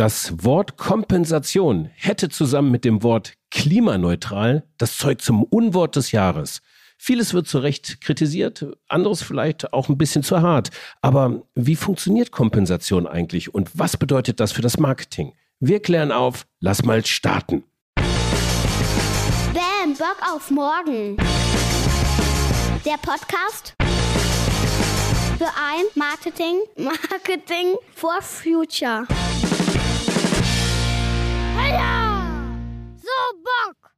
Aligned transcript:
Das 0.00 0.32
Wort 0.44 0.78
Kompensation 0.78 1.90
hätte 1.94 2.30
zusammen 2.30 2.70
mit 2.70 2.86
dem 2.86 3.02
Wort 3.02 3.34
klimaneutral 3.50 4.64
das 4.78 4.96
Zeug 4.96 5.20
zum 5.20 5.42
Unwort 5.42 5.94
des 5.94 6.10
Jahres. 6.10 6.62
Vieles 6.96 7.34
wird 7.34 7.46
zu 7.46 7.58
Recht 7.58 8.00
kritisiert, 8.00 8.66
anderes 8.88 9.22
vielleicht 9.22 9.74
auch 9.74 9.90
ein 9.90 9.98
bisschen 9.98 10.22
zu 10.22 10.40
hart. 10.40 10.70
Aber 11.02 11.42
wie 11.54 11.76
funktioniert 11.76 12.30
Kompensation 12.30 13.06
eigentlich 13.06 13.52
und 13.52 13.78
was 13.78 13.98
bedeutet 13.98 14.40
das 14.40 14.52
für 14.52 14.62
das 14.62 14.78
Marketing? 14.78 15.34
Wir 15.58 15.82
klären 15.82 16.12
auf, 16.12 16.46
lass 16.60 16.82
mal 16.82 17.04
starten. 17.04 17.64
Bam, 17.96 19.92
Bock 19.98 20.16
auf 20.34 20.50
morgen. 20.50 21.18
Der 22.86 22.96
Podcast 23.02 23.74
für 25.36 25.44
ein 25.44 25.84
Marketing, 25.94 26.56
Marketing 26.78 27.76
for 27.94 28.22
Future. 28.22 29.06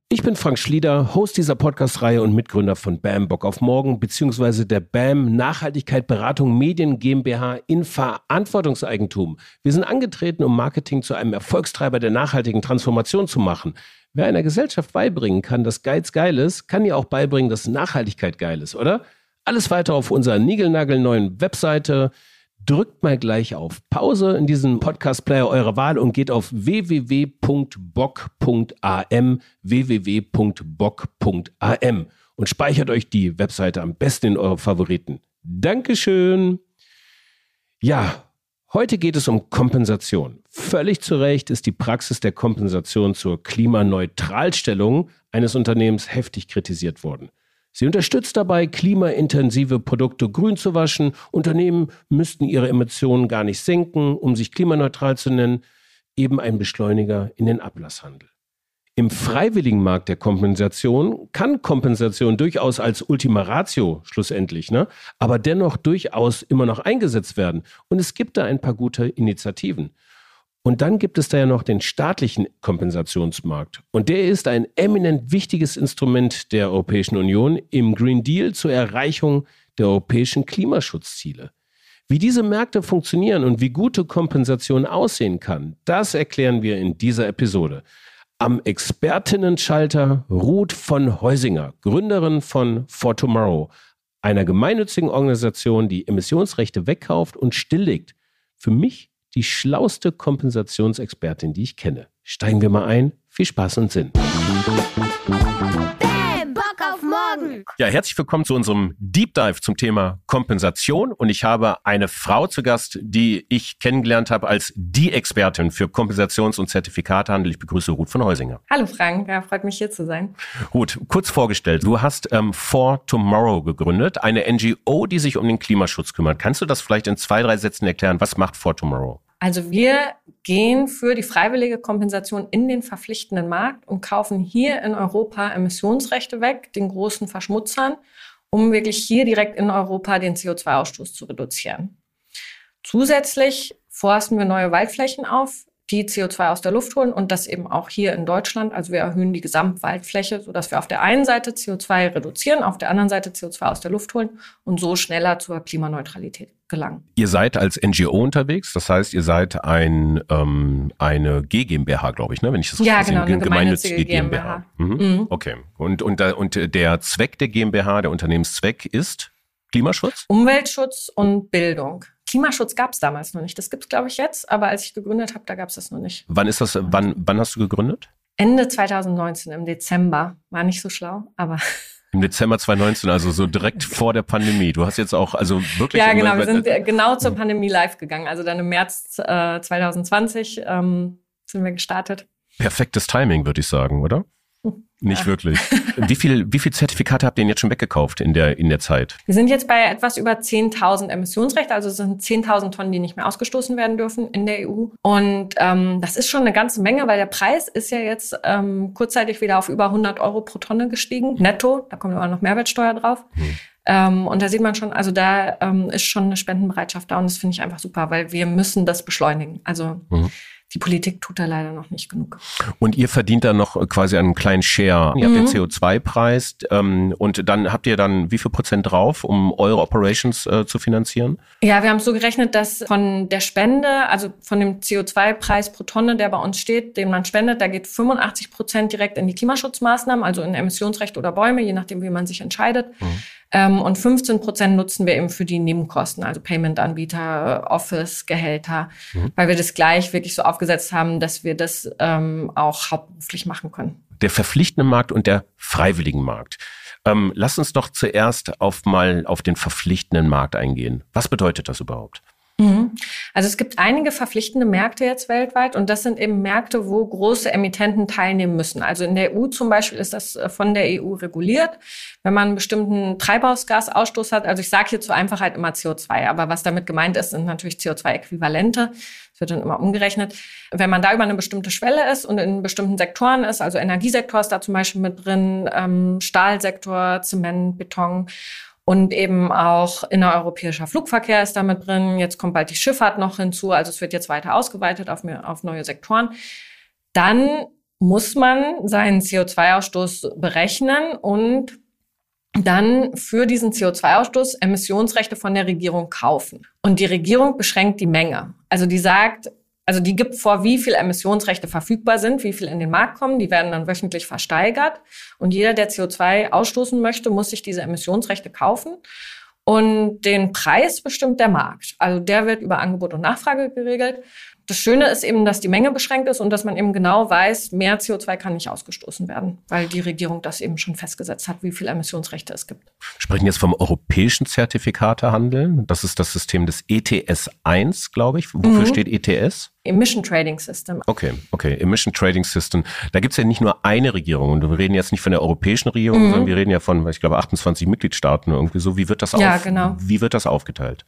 Ich 0.08 0.22
bin 0.22 0.36
Frank 0.36 0.58
Schlieder, 0.58 1.14
Host 1.14 1.38
dieser 1.38 1.54
Podcast-Reihe 1.54 2.22
und 2.22 2.34
Mitgründer 2.34 2.76
von 2.76 3.00
BAM 3.00 3.28
Bock 3.28 3.46
auf 3.46 3.62
Morgen 3.62 3.98
beziehungsweise 3.98 4.66
der 4.66 4.80
BAM 4.80 5.36
Nachhaltigkeit 5.36 6.06
Beratung 6.06 6.58
Medien 6.58 6.98
GmbH 6.98 7.60
in 7.66 7.82
Verantwortungseigentum. 7.82 9.38
Wir 9.62 9.72
sind 9.72 9.84
angetreten, 9.84 10.44
um 10.44 10.54
Marketing 10.54 11.02
zu 11.02 11.14
einem 11.14 11.32
Erfolgstreiber 11.32 11.98
der 11.98 12.10
nachhaltigen 12.10 12.60
Transformation 12.60 13.26
zu 13.26 13.40
machen. 13.40 13.72
Wer 14.12 14.26
einer 14.26 14.42
Gesellschaft 14.42 14.92
beibringen 14.92 15.40
kann, 15.40 15.64
dass 15.64 15.82
Geiz 15.82 16.12
geil 16.12 16.36
ist, 16.36 16.68
kann 16.68 16.84
ihr 16.84 16.98
auch 16.98 17.06
beibringen, 17.06 17.48
dass 17.48 17.66
Nachhaltigkeit 17.66 18.36
geil 18.36 18.60
ist, 18.60 18.74
oder? 18.74 19.06
Alles 19.46 19.70
weiter 19.70 19.94
auf 19.94 20.10
unserer 20.10 20.38
niegelnagelneuen 20.38 21.40
Webseite 21.40 22.10
drückt 22.66 23.02
mal 23.02 23.18
gleich 23.18 23.54
auf 23.54 23.80
Pause 23.90 24.36
in 24.36 24.46
diesem 24.46 24.80
Podcast-Player 24.80 25.48
eurer 25.48 25.76
Wahl 25.76 25.98
und 25.98 26.12
geht 26.12 26.30
auf 26.30 26.48
www.bock.am, 26.52 27.80
www.bock.am 29.62 30.46
und 32.36 32.48
speichert 32.48 32.90
euch 32.90 33.10
die 33.10 33.38
Webseite 33.38 33.82
am 33.82 33.94
besten 33.94 34.26
in 34.26 34.36
eure 34.36 34.58
Favoriten. 34.58 35.20
Dankeschön. 35.42 36.60
Ja, 37.80 38.24
heute 38.72 38.98
geht 38.98 39.16
es 39.16 39.26
um 39.28 39.50
Kompensation. 39.50 40.38
Völlig 40.48 41.00
zu 41.00 41.16
Recht 41.16 41.50
ist 41.50 41.66
die 41.66 41.72
Praxis 41.72 42.20
der 42.20 42.32
Kompensation 42.32 43.14
zur 43.14 43.42
Klimaneutralstellung 43.42 45.10
eines 45.32 45.54
Unternehmens 45.54 46.14
heftig 46.14 46.48
kritisiert 46.48 47.02
worden. 47.02 47.30
Sie 47.72 47.86
unterstützt 47.86 48.36
dabei, 48.36 48.66
klimaintensive 48.66 49.80
Produkte 49.80 50.28
grün 50.28 50.56
zu 50.56 50.74
waschen. 50.74 51.12
Unternehmen 51.30 51.88
müssten 52.10 52.44
ihre 52.44 52.68
Emissionen 52.68 53.28
gar 53.28 53.44
nicht 53.44 53.60
senken, 53.60 54.14
um 54.14 54.36
sich 54.36 54.52
klimaneutral 54.52 55.16
zu 55.16 55.30
nennen. 55.30 55.64
Eben 56.14 56.38
ein 56.38 56.58
Beschleuniger 56.58 57.30
in 57.36 57.46
den 57.46 57.60
Ablasshandel. 57.60 58.28
Im 58.94 59.08
freiwilligen 59.08 59.82
Markt 59.82 60.10
der 60.10 60.16
Kompensation 60.16 61.30
kann 61.32 61.62
Kompensation 61.62 62.36
durchaus 62.36 62.78
als 62.78 63.00
Ultima 63.00 63.40
Ratio 63.40 64.02
schlussendlich, 64.04 64.70
ne? 64.70 64.86
aber 65.18 65.38
dennoch 65.38 65.78
durchaus 65.78 66.42
immer 66.42 66.66
noch 66.66 66.78
eingesetzt 66.78 67.38
werden. 67.38 67.62
Und 67.88 68.00
es 68.00 68.12
gibt 68.12 68.36
da 68.36 68.44
ein 68.44 68.60
paar 68.60 68.74
gute 68.74 69.06
Initiativen. 69.06 69.94
Und 70.64 70.80
dann 70.80 70.98
gibt 70.98 71.18
es 71.18 71.28
da 71.28 71.38
ja 71.38 71.46
noch 71.46 71.64
den 71.64 71.80
staatlichen 71.80 72.46
Kompensationsmarkt. 72.60 73.82
Und 73.90 74.08
der 74.08 74.28
ist 74.28 74.46
ein 74.46 74.66
eminent 74.76 75.32
wichtiges 75.32 75.76
Instrument 75.76 76.52
der 76.52 76.70
Europäischen 76.70 77.16
Union 77.16 77.60
im 77.70 77.94
Green 77.94 78.22
Deal 78.22 78.52
zur 78.52 78.72
Erreichung 78.72 79.46
der 79.78 79.86
europäischen 79.86 80.46
Klimaschutzziele. 80.46 81.50
Wie 82.08 82.18
diese 82.18 82.42
Märkte 82.42 82.82
funktionieren 82.82 83.42
und 83.44 83.60
wie 83.60 83.70
gute 83.70 84.04
Kompensation 84.04 84.86
aussehen 84.86 85.40
kann, 85.40 85.76
das 85.84 86.14
erklären 86.14 86.62
wir 86.62 86.76
in 86.78 86.98
dieser 86.98 87.26
Episode. 87.26 87.82
Am 88.38 88.60
Expertinnenschalter 88.64 90.26
Ruth 90.28 90.72
von 90.72 91.20
Heusinger, 91.20 91.74
Gründerin 91.80 92.40
von 92.40 92.84
For 92.88 93.16
Tomorrow, 93.16 93.70
einer 94.20 94.44
gemeinnützigen 94.44 95.08
Organisation, 95.08 95.88
die 95.88 96.06
Emissionsrechte 96.06 96.86
wegkauft 96.86 97.36
und 97.36 97.54
stilllegt. 97.54 98.14
Für 98.58 98.70
mich 98.70 99.11
die 99.34 99.42
schlauste 99.42 100.12
Kompensationsexpertin, 100.12 101.52
die 101.52 101.62
ich 101.62 101.76
kenne. 101.76 102.08
Steigen 102.22 102.60
wir 102.60 102.68
mal 102.68 102.84
ein. 102.84 103.12
Viel 103.28 103.46
Spaß 103.46 103.78
und 103.78 103.92
Sinn. 103.92 104.12
Ja, 107.78 107.86
herzlich 107.86 108.16
willkommen 108.16 108.44
zu 108.44 108.54
unserem 108.54 108.94
Deep 108.98 109.34
Dive 109.34 109.60
zum 109.60 109.76
Thema 109.76 110.20
Kompensation. 110.26 111.12
Und 111.12 111.28
ich 111.28 111.44
habe 111.44 111.76
eine 111.84 112.08
Frau 112.08 112.46
zu 112.46 112.62
Gast, 112.62 112.98
die 113.02 113.46
ich 113.48 113.78
kennengelernt 113.78 114.30
habe 114.30 114.48
als 114.48 114.72
die 114.76 115.12
Expertin 115.12 115.70
für 115.70 115.84
Kompensations- 115.84 116.58
und 116.58 116.68
Zertifikatehandel. 116.68 117.52
Ich 117.52 117.58
begrüße 117.58 117.92
Ruth 117.92 118.10
von 118.10 118.24
Heusinger. 118.24 118.60
Hallo 118.70 118.86
Frank, 118.86 119.28
ja, 119.28 119.42
freut 119.42 119.64
mich 119.64 119.78
hier 119.78 119.90
zu 119.90 120.06
sein. 120.06 120.34
Ruth, 120.72 120.98
kurz 121.08 121.30
vorgestellt, 121.30 121.84
du 121.84 122.00
hast 122.00 122.32
ähm, 122.32 122.52
For 122.52 123.04
Tomorrow 123.06 123.62
gegründet, 123.62 124.22
eine 124.22 124.44
NGO, 124.50 125.06
die 125.06 125.18
sich 125.18 125.36
um 125.36 125.46
den 125.46 125.58
Klimaschutz 125.58 126.12
kümmert. 126.12 126.38
Kannst 126.38 126.60
du 126.60 126.66
das 126.66 126.80
vielleicht 126.80 127.06
in 127.06 127.16
zwei, 127.16 127.42
drei 127.42 127.56
Sätzen 127.56 127.86
erklären? 127.86 128.20
Was 128.20 128.36
macht 128.36 128.56
For 128.56 128.76
Tomorrow? 128.76 129.20
Also 129.42 129.72
wir 129.72 130.12
gehen 130.44 130.86
für 130.86 131.16
die 131.16 131.24
freiwillige 131.24 131.78
Kompensation 131.78 132.46
in 132.52 132.68
den 132.68 132.80
verpflichtenden 132.80 133.48
Markt 133.48 133.88
und 133.88 134.00
kaufen 134.00 134.38
hier 134.38 134.80
in 134.82 134.94
Europa 134.94 135.50
Emissionsrechte 135.50 136.40
weg, 136.40 136.72
den 136.74 136.88
großen 136.88 137.26
Verschmutzern, 137.26 137.96
um 138.50 138.70
wirklich 138.70 138.98
hier 138.98 139.24
direkt 139.24 139.58
in 139.58 139.68
Europa 139.68 140.20
den 140.20 140.36
CO2-Ausstoß 140.36 141.12
zu 141.12 141.24
reduzieren. 141.24 142.00
Zusätzlich 142.84 143.74
forsten 143.88 144.38
wir 144.38 144.44
neue 144.44 144.70
Waldflächen 144.70 145.24
auf, 145.24 145.64
die 145.92 146.04
CO2 146.04 146.48
aus 146.48 146.62
der 146.62 146.72
Luft 146.72 146.96
holen 146.96 147.12
und 147.12 147.30
das 147.30 147.46
eben 147.46 147.66
auch 147.66 147.90
hier 147.90 148.14
in 148.14 148.24
Deutschland. 148.24 148.72
Also 148.72 148.92
wir 148.92 149.00
erhöhen 149.00 149.32
die 149.32 149.42
Gesamtwaldfläche, 149.42 150.40
sodass 150.40 150.70
wir 150.70 150.78
auf 150.78 150.88
der 150.88 151.02
einen 151.02 151.24
Seite 151.24 151.50
CO2 151.50 152.14
reduzieren, 152.14 152.62
auf 152.62 152.78
der 152.78 152.90
anderen 152.90 153.10
Seite 153.10 153.30
CO2 153.30 153.66
aus 153.66 153.80
der 153.80 153.90
Luft 153.90 154.14
holen 154.14 154.30
und 154.64 154.80
so 154.80 154.96
schneller 154.96 155.38
zur 155.38 155.60
Klimaneutralität 155.60 156.48
gelangen. 156.68 157.04
Ihr 157.14 157.28
seid 157.28 157.58
als 157.58 157.78
NGO 157.80 158.10
unterwegs, 158.10 158.72
das 158.72 158.88
heißt, 158.88 159.12
ihr 159.12 159.22
seid 159.22 159.62
ein, 159.62 160.22
ähm, 160.30 160.90
eine 160.96 161.42
GmbH, 161.42 162.12
glaube 162.12 162.32
ich, 162.32 162.40
ne? 162.40 162.52
wenn 162.52 162.60
ich 162.60 162.70
das 162.70 162.78
ja, 162.78 162.98
richtig 162.98 163.14
genau, 163.14 163.26
sehe. 163.26 163.34
eine 163.34 163.44
gemeinnützige 163.44 164.04
GmbH. 164.06 164.64
Mhm. 164.78 164.96
Mhm. 164.96 165.26
Okay. 165.28 165.56
Und, 165.76 166.00
und, 166.00 166.20
und 166.20 166.74
der 166.74 167.00
Zweck 167.00 167.38
der 167.38 167.48
GmbH, 167.48 168.00
der 168.00 168.10
Unternehmenszweck 168.10 168.86
ist 168.86 169.30
Klimaschutz? 169.70 170.24
Umweltschutz 170.28 171.10
und 171.14 171.50
Bildung. 171.50 172.06
Klimaschutz 172.32 172.74
gab 172.74 172.94
es 172.94 172.98
damals 172.98 173.34
noch 173.34 173.42
nicht. 173.42 173.58
Das 173.58 173.68
gibt 173.68 173.84
es, 173.84 173.88
glaube 173.90 174.08
ich, 174.08 174.16
jetzt, 174.16 174.50
aber 174.50 174.68
als 174.68 174.86
ich 174.86 174.94
gegründet 174.94 175.34
habe, 175.34 175.44
da 175.44 175.54
gab 175.54 175.68
es 175.68 175.74
das 175.74 175.90
noch 175.90 175.98
nicht. 175.98 176.24
Wann 176.28 176.46
ist 176.46 176.62
das, 176.62 176.78
wann, 176.80 177.12
wann 177.14 177.38
hast 177.38 177.56
du 177.56 177.60
gegründet? 177.60 178.08
Ende 178.38 178.68
2019, 178.68 179.52
im 179.52 179.66
Dezember. 179.66 180.36
War 180.48 180.64
nicht 180.64 180.80
so 180.80 180.88
schlau, 180.88 181.24
aber. 181.36 181.58
Im 182.14 182.22
Dezember 182.22 182.58
2019, 182.58 183.10
also 183.10 183.30
so 183.30 183.46
direkt 183.46 183.84
vor 183.84 184.14
der 184.14 184.22
Pandemie. 184.22 184.72
Du 184.72 184.86
hast 184.86 184.96
jetzt 184.96 185.14
auch, 185.14 185.34
also 185.34 185.62
wirklich. 185.76 186.02
Ja, 186.02 186.14
genau, 186.14 186.38
wir 186.38 186.46
sind 186.46 186.64
genau 186.86 187.16
zur 187.16 187.34
Pandemie 187.34 187.68
live 187.68 187.98
gegangen. 187.98 188.28
Also 188.28 188.42
dann 188.42 188.58
im 188.58 188.68
März 188.70 189.18
äh, 189.18 189.60
2020 189.60 190.62
ähm, 190.64 191.18
sind 191.44 191.64
wir 191.64 191.72
gestartet. 191.72 192.26
Perfektes 192.58 193.06
Timing, 193.06 193.44
würde 193.44 193.60
ich 193.60 193.68
sagen, 193.68 194.02
oder? 194.02 194.24
Nicht 195.00 195.22
ja. 195.22 195.26
wirklich. 195.26 195.58
Wie 195.96 196.14
viel, 196.14 196.46
wie 196.52 196.60
viel 196.60 196.72
Zertifikate 196.72 197.26
habt 197.26 197.36
ihr 197.36 197.42
denn 197.42 197.48
jetzt 197.48 197.60
schon 197.60 197.70
weggekauft 197.70 198.20
in 198.20 198.34
der, 198.34 198.56
in 198.56 198.68
der 198.68 198.78
Zeit? 198.78 199.16
Wir 199.26 199.34
sind 199.34 199.48
jetzt 199.48 199.66
bei 199.66 199.84
etwas 199.86 200.16
über 200.16 200.32
10.000 200.32 201.08
Emissionsrechte, 201.08 201.74
also 201.74 201.88
es 201.88 201.96
sind 201.96 202.22
10.000 202.22 202.70
Tonnen, 202.70 202.92
die 202.92 203.00
nicht 203.00 203.16
mehr 203.16 203.26
ausgestoßen 203.26 203.76
werden 203.76 203.96
dürfen 203.96 204.30
in 204.30 204.46
der 204.46 204.68
EU. 204.68 204.86
Und 205.02 205.54
ähm, 205.58 206.00
das 206.00 206.16
ist 206.16 206.28
schon 206.28 206.42
eine 206.42 206.52
ganze 206.52 206.80
Menge, 206.82 207.08
weil 207.08 207.18
der 207.18 207.26
Preis 207.26 207.66
ist 207.66 207.90
ja 207.90 207.98
jetzt 207.98 208.38
ähm, 208.44 208.94
kurzzeitig 208.94 209.40
wieder 209.40 209.58
auf 209.58 209.68
über 209.68 209.86
100 209.86 210.20
Euro 210.20 210.40
pro 210.40 210.60
Tonne 210.60 210.88
gestiegen, 210.88 211.34
netto. 211.34 211.84
Da 211.90 211.96
kommt 211.96 212.14
aber 212.14 212.28
noch 212.28 212.40
Mehrwertsteuer 212.40 212.94
drauf. 212.94 213.24
Hm. 213.32 213.58
Ähm, 213.84 214.26
und 214.28 214.40
da 214.40 214.48
sieht 214.48 214.60
man 214.60 214.76
schon, 214.76 214.92
also 214.92 215.10
da 215.10 215.56
ähm, 215.60 215.90
ist 215.90 216.04
schon 216.04 216.24
eine 216.24 216.36
Spendenbereitschaft 216.36 217.10
da 217.10 217.18
und 217.18 217.24
das 217.24 217.38
finde 217.38 217.54
ich 217.54 217.62
einfach 217.62 217.80
super, 217.80 218.10
weil 218.10 218.30
wir 218.30 218.46
müssen 218.46 218.86
das 218.86 219.04
beschleunigen. 219.04 219.60
Also 219.64 220.00
mhm 220.10 220.30
die 220.74 220.78
Politik 220.78 221.20
tut 221.20 221.38
da 221.38 221.44
leider 221.44 221.72
noch 221.72 221.90
nicht 221.90 222.08
genug. 222.08 222.38
Und 222.78 222.96
ihr 222.96 223.08
verdient 223.08 223.44
da 223.44 223.52
noch 223.52 223.88
quasi 223.88 224.16
einen 224.16 224.34
kleinen 224.34 224.62
Share. 224.62 225.12
Ihr 225.16 225.28
mhm. 225.28 225.38
habt 225.38 225.54
den 225.54 225.62
CO2-Preis 225.62 226.56
ähm, 226.70 227.14
und 227.18 227.48
dann 227.48 227.72
habt 227.72 227.86
ihr 227.86 227.96
dann 227.96 228.30
wie 228.30 228.38
viel 228.38 228.50
Prozent 228.50 228.90
drauf, 228.90 229.24
um 229.24 229.52
eure 229.52 229.80
Operations 229.80 230.46
äh, 230.46 230.64
zu 230.66 230.78
finanzieren? 230.78 231.38
Ja, 231.62 231.82
wir 231.82 231.90
haben 231.90 232.00
so 232.00 232.12
gerechnet, 232.12 232.54
dass 232.54 232.84
von 232.86 233.28
der 233.28 233.40
Spende, 233.40 234.08
also 234.08 234.32
von 234.40 234.60
dem 234.60 234.80
CO2-Preis 234.80 235.72
pro 235.72 235.84
Tonne, 235.84 236.16
der 236.16 236.30
bei 236.30 236.38
uns 236.38 236.58
steht, 236.58 236.96
den 236.96 237.10
man 237.10 237.24
spendet, 237.24 237.60
da 237.60 237.66
geht 237.66 237.86
85 237.86 238.50
Prozent 238.50 238.92
direkt 238.92 239.18
in 239.18 239.26
die 239.26 239.34
Klimaschutzmaßnahmen, 239.34 240.24
also 240.24 240.42
in 240.42 240.54
Emissionsrecht 240.54 241.18
oder 241.18 241.32
Bäume, 241.32 241.62
je 241.62 241.72
nachdem, 241.72 242.02
wie 242.02 242.10
man 242.10 242.26
sich 242.26 242.40
entscheidet. 242.40 242.88
Mhm. 243.00 243.22
Ähm, 243.52 243.80
und 243.80 243.98
15 243.98 244.40
Prozent 244.40 244.76
nutzen 244.76 245.06
wir 245.06 245.14
eben 245.14 245.28
für 245.28 245.44
die 245.44 245.58
Nebenkosten, 245.58 246.24
also 246.24 246.40
Payment-Anbieter, 246.40 247.70
Office, 247.70 248.24
Gehälter, 248.26 248.88
mhm. 249.12 249.32
weil 249.36 249.48
wir 249.48 249.56
das 249.56 249.74
gleich 249.74 250.12
wirklich 250.12 250.34
so 250.34 250.42
aufgesetzt 250.42 250.92
haben, 250.92 251.20
dass 251.20 251.44
wir 251.44 251.54
das 251.54 251.90
ähm, 251.98 252.50
auch 252.54 252.90
hauptberuflich 252.90 253.46
machen 253.46 253.70
können. 253.70 254.02
Der 254.22 254.30
verpflichtende 254.30 254.88
Markt 254.88 255.12
und 255.12 255.26
der 255.26 255.44
freiwilligen 255.56 256.22
Markt. 256.22 256.56
Ähm, 257.04 257.32
lass 257.34 257.58
uns 257.58 257.72
doch 257.72 257.88
zuerst 257.88 258.60
auf 258.60 258.84
mal 258.84 259.26
auf 259.26 259.42
den 259.42 259.56
verpflichtenden 259.56 260.28
Markt 260.28 260.56
eingehen. 260.56 261.04
Was 261.12 261.28
bedeutet 261.28 261.68
das 261.68 261.80
überhaupt? 261.80 262.22
Also 263.34 263.48
es 263.48 263.56
gibt 263.56 263.78
einige 263.78 264.12
verpflichtende 264.12 264.66
Märkte 264.66 265.04
jetzt 265.04 265.28
weltweit 265.28 265.76
und 265.76 265.88
das 265.90 266.02
sind 266.02 266.18
eben 266.18 266.42
Märkte, 266.42 266.88
wo 266.88 267.04
große 267.06 267.52
Emittenten 267.52 268.06
teilnehmen 268.06 268.56
müssen. 268.56 268.82
Also 268.82 269.04
in 269.04 269.14
der 269.14 269.34
EU 269.34 269.46
zum 269.46 269.68
Beispiel 269.68 269.98
ist 269.98 270.12
das 270.12 270.36
äh, 270.36 270.48
von 270.48 270.74
der 270.74 271.02
EU 271.02 271.14
reguliert. 271.14 271.78
Wenn 272.22 272.34
man 272.34 272.48
einen 272.48 272.54
bestimmten 272.54 273.18
Treibhausgasausstoß 273.18 274.32
hat, 274.32 274.46
also 274.46 274.60
ich 274.60 274.68
sage 274.68 274.90
hier 274.90 275.00
zur 275.00 275.14
Einfachheit 275.14 275.56
immer 275.56 275.70
CO2, 275.70 276.26
aber 276.28 276.48
was 276.48 276.62
damit 276.62 276.86
gemeint 276.86 277.16
ist, 277.16 277.30
sind 277.30 277.46
natürlich 277.46 277.76
CO2-Äquivalente. 277.76 278.90
Das 279.32 279.40
wird 279.40 279.50
dann 279.50 279.62
immer 279.62 279.80
umgerechnet. 279.80 280.34
Wenn 280.70 280.90
man 280.90 281.02
da 281.02 281.14
über 281.14 281.24
eine 281.24 281.34
bestimmte 281.34 281.70
Schwelle 281.70 282.10
ist 282.10 282.24
und 282.26 282.38
in 282.38 282.62
bestimmten 282.62 282.98
Sektoren 282.98 283.44
ist, 283.44 283.60
also 283.60 283.78
Energiesektor 283.78 284.40
ist 284.40 284.48
da 284.48 284.60
zum 284.60 284.74
Beispiel 284.74 285.00
mit 285.00 285.24
drin, 285.24 285.68
ähm, 285.72 286.20
Stahlsektor, 286.20 287.22
Zement, 287.22 287.78
Beton 287.78 288.28
und 288.84 289.12
eben 289.12 289.52
auch 289.52 290.04
innereuropäischer 290.04 290.86
Flugverkehr 290.86 291.42
ist 291.42 291.54
damit 291.54 291.86
drin. 291.86 292.18
Jetzt 292.18 292.38
kommt 292.38 292.54
bald 292.54 292.70
die 292.70 292.74
Schifffahrt 292.74 293.18
noch 293.18 293.36
hinzu. 293.36 293.70
Also 293.70 293.90
es 293.90 294.00
wird 294.00 294.12
jetzt 294.12 294.28
weiter 294.28 294.54
ausgeweitet 294.54 295.08
auf, 295.08 295.24
auf 295.24 295.62
neue 295.62 295.84
Sektoren. 295.84 296.30
Dann 297.12 297.66
muss 298.00 298.34
man 298.34 298.88
seinen 298.88 299.20
CO2-Ausstoß 299.20 300.40
berechnen 300.40 301.12
und 301.20 301.78
dann 302.54 303.16
für 303.16 303.46
diesen 303.46 303.70
CO2-Ausstoß 303.70 304.56
Emissionsrechte 304.60 305.36
von 305.36 305.54
der 305.54 305.66
Regierung 305.66 306.10
kaufen. 306.10 306.66
Und 306.82 306.98
die 306.98 307.06
Regierung 307.06 307.56
beschränkt 307.56 308.00
die 308.00 308.06
Menge. 308.06 308.54
Also 308.68 308.86
die 308.86 308.98
sagt, 308.98 309.50
also 309.84 310.00
die 310.00 310.14
gibt 310.14 310.36
vor, 310.36 310.62
wie 310.62 310.78
viel 310.78 310.94
Emissionsrechte 310.94 311.66
verfügbar 311.66 312.18
sind, 312.18 312.44
wie 312.44 312.52
viel 312.52 312.68
in 312.68 312.78
den 312.78 312.90
Markt 312.90 313.18
kommen. 313.18 313.38
Die 313.38 313.50
werden 313.50 313.72
dann 313.72 313.86
wöchentlich 313.88 314.26
versteigert. 314.26 315.00
Und 315.38 315.52
jeder, 315.52 315.74
der 315.74 315.90
CO2 315.90 316.50
ausstoßen 316.50 317.00
möchte, 317.00 317.30
muss 317.30 317.50
sich 317.50 317.62
diese 317.62 317.82
Emissionsrechte 317.82 318.50
kaufen. 318.50 318.98
Und 319.64 320.22
den 320.22 320.52
Preis 320.52 321.00
bestimmt 321.02 321.38
der 321.40 321.48
Markt. 321.48 321.94
Also 321.98 322.20
der 322.20 322.46
wird 322.46 322.62
über 322.62 322.78
Angebot 322.78 323.14
und 323.14 323.20
Nachfrage 323.20 323.70
geregelt. 323.70 324.22
Das 324.72 324.78
Schöne 324.78 325.10
ist 325.10 325.22
eben, 325.22 325.44
dass 325.44 325.60
die 325.60 325.68
Menge 325.68 325.90
beschränkt 325.90 326.30
ist 326.30 326.40
und 326.40 326.48
dass 326.48 326.64
man 326.64 326.78
eben 326.78 326.94
genau 326.94 327.28
weiß, 327.28 327.72
mehr 327.72 328.00
CO2 328.00 328.38
kann 328.38 328.54
nicht 328.54 328.70
ausgestoßen 328.70 329.28
werden, 329.28 329.58
weil 329.68 329.86
die 329.86 330.00
Regierung 330.00 330.40
das 330.40 330.62
eben 330.62 330.78
schon 330.78 330.94
festgesetzt 330.94 331.46
hat, 331.46 331.58
wie 331.60 331.72
viele 331.72 331.90
Emissionsrechte 331.90 332.54
es 332.54 332.66
gibt. 332.66 332.86
Wir 332.86 333.20
sprechen 333.20 333.44
jetzt 333.44 333.58
vom 333.58 333.74
europäischen 333.74 334.46
Zertifikatehandel. 334.46 335.84
Das 335.86 336.04
ist 336.04 336.18
das 336.18 336.32
System 336.32 336.64
des 336.64 336.84
ETS 336.88 337.50
1, 337.64 338.12
glaube 338.12 338.38
ich. 338.38 338.54
Wofür 338.54 338.70
mhm. 338.70 338.86
steht 338.86 339.08
ETS? 339.08 339.72
Emission 339.84 340.22
Trading 340.22 340.58
System. 340.58 341.02
Okay, 341.06 341.34
okay. 341.50 341.74
Emission 341.74 342.14
Trading 342.14 342.44
System. 342.44 342.82
Da 343.12 343.20
gibt 343.20 343.32
es 343.32 343.36
ja 343.36 343.44
nicht 343.44 343.60
nur 343.60 343.84
eine 343.84 344.14
Regierung. 344.14 344.52
Und 344.52 344.62
wir 344.62 344.78
reden 344.78 344.94
jetzt 344.94 345.12
nicht 345.12 345.20
von 345.20 345.32
der 345.32 345.42
europäischen 345.42 345.90
Regierung, 345.90 346.20
mhm. 346.20 346.30
sondern 346.30 346.46
wir 346.46 346.56
reden 346.56 346.70
ja 346.70 346.80
von, 346.80 347.06
ich 347.08 347.20
glaube, 347.20 347.36
28 347.36 347.86
Mitgliedstaaten 347.86 348.52
irgendwie 348.52 348.80
so. 348.80 348.96
Wie 348.96 349.10
wird 349.10 349.20
das, 349.20 349.32
ja, 349.32 349.56
auf, 349.56 349.64
genau. 349.64 349.96
wie 349.98 350.22
wird 350.22 350.32
das 350.32 350.46
aufgeteilt? 350.46 351.04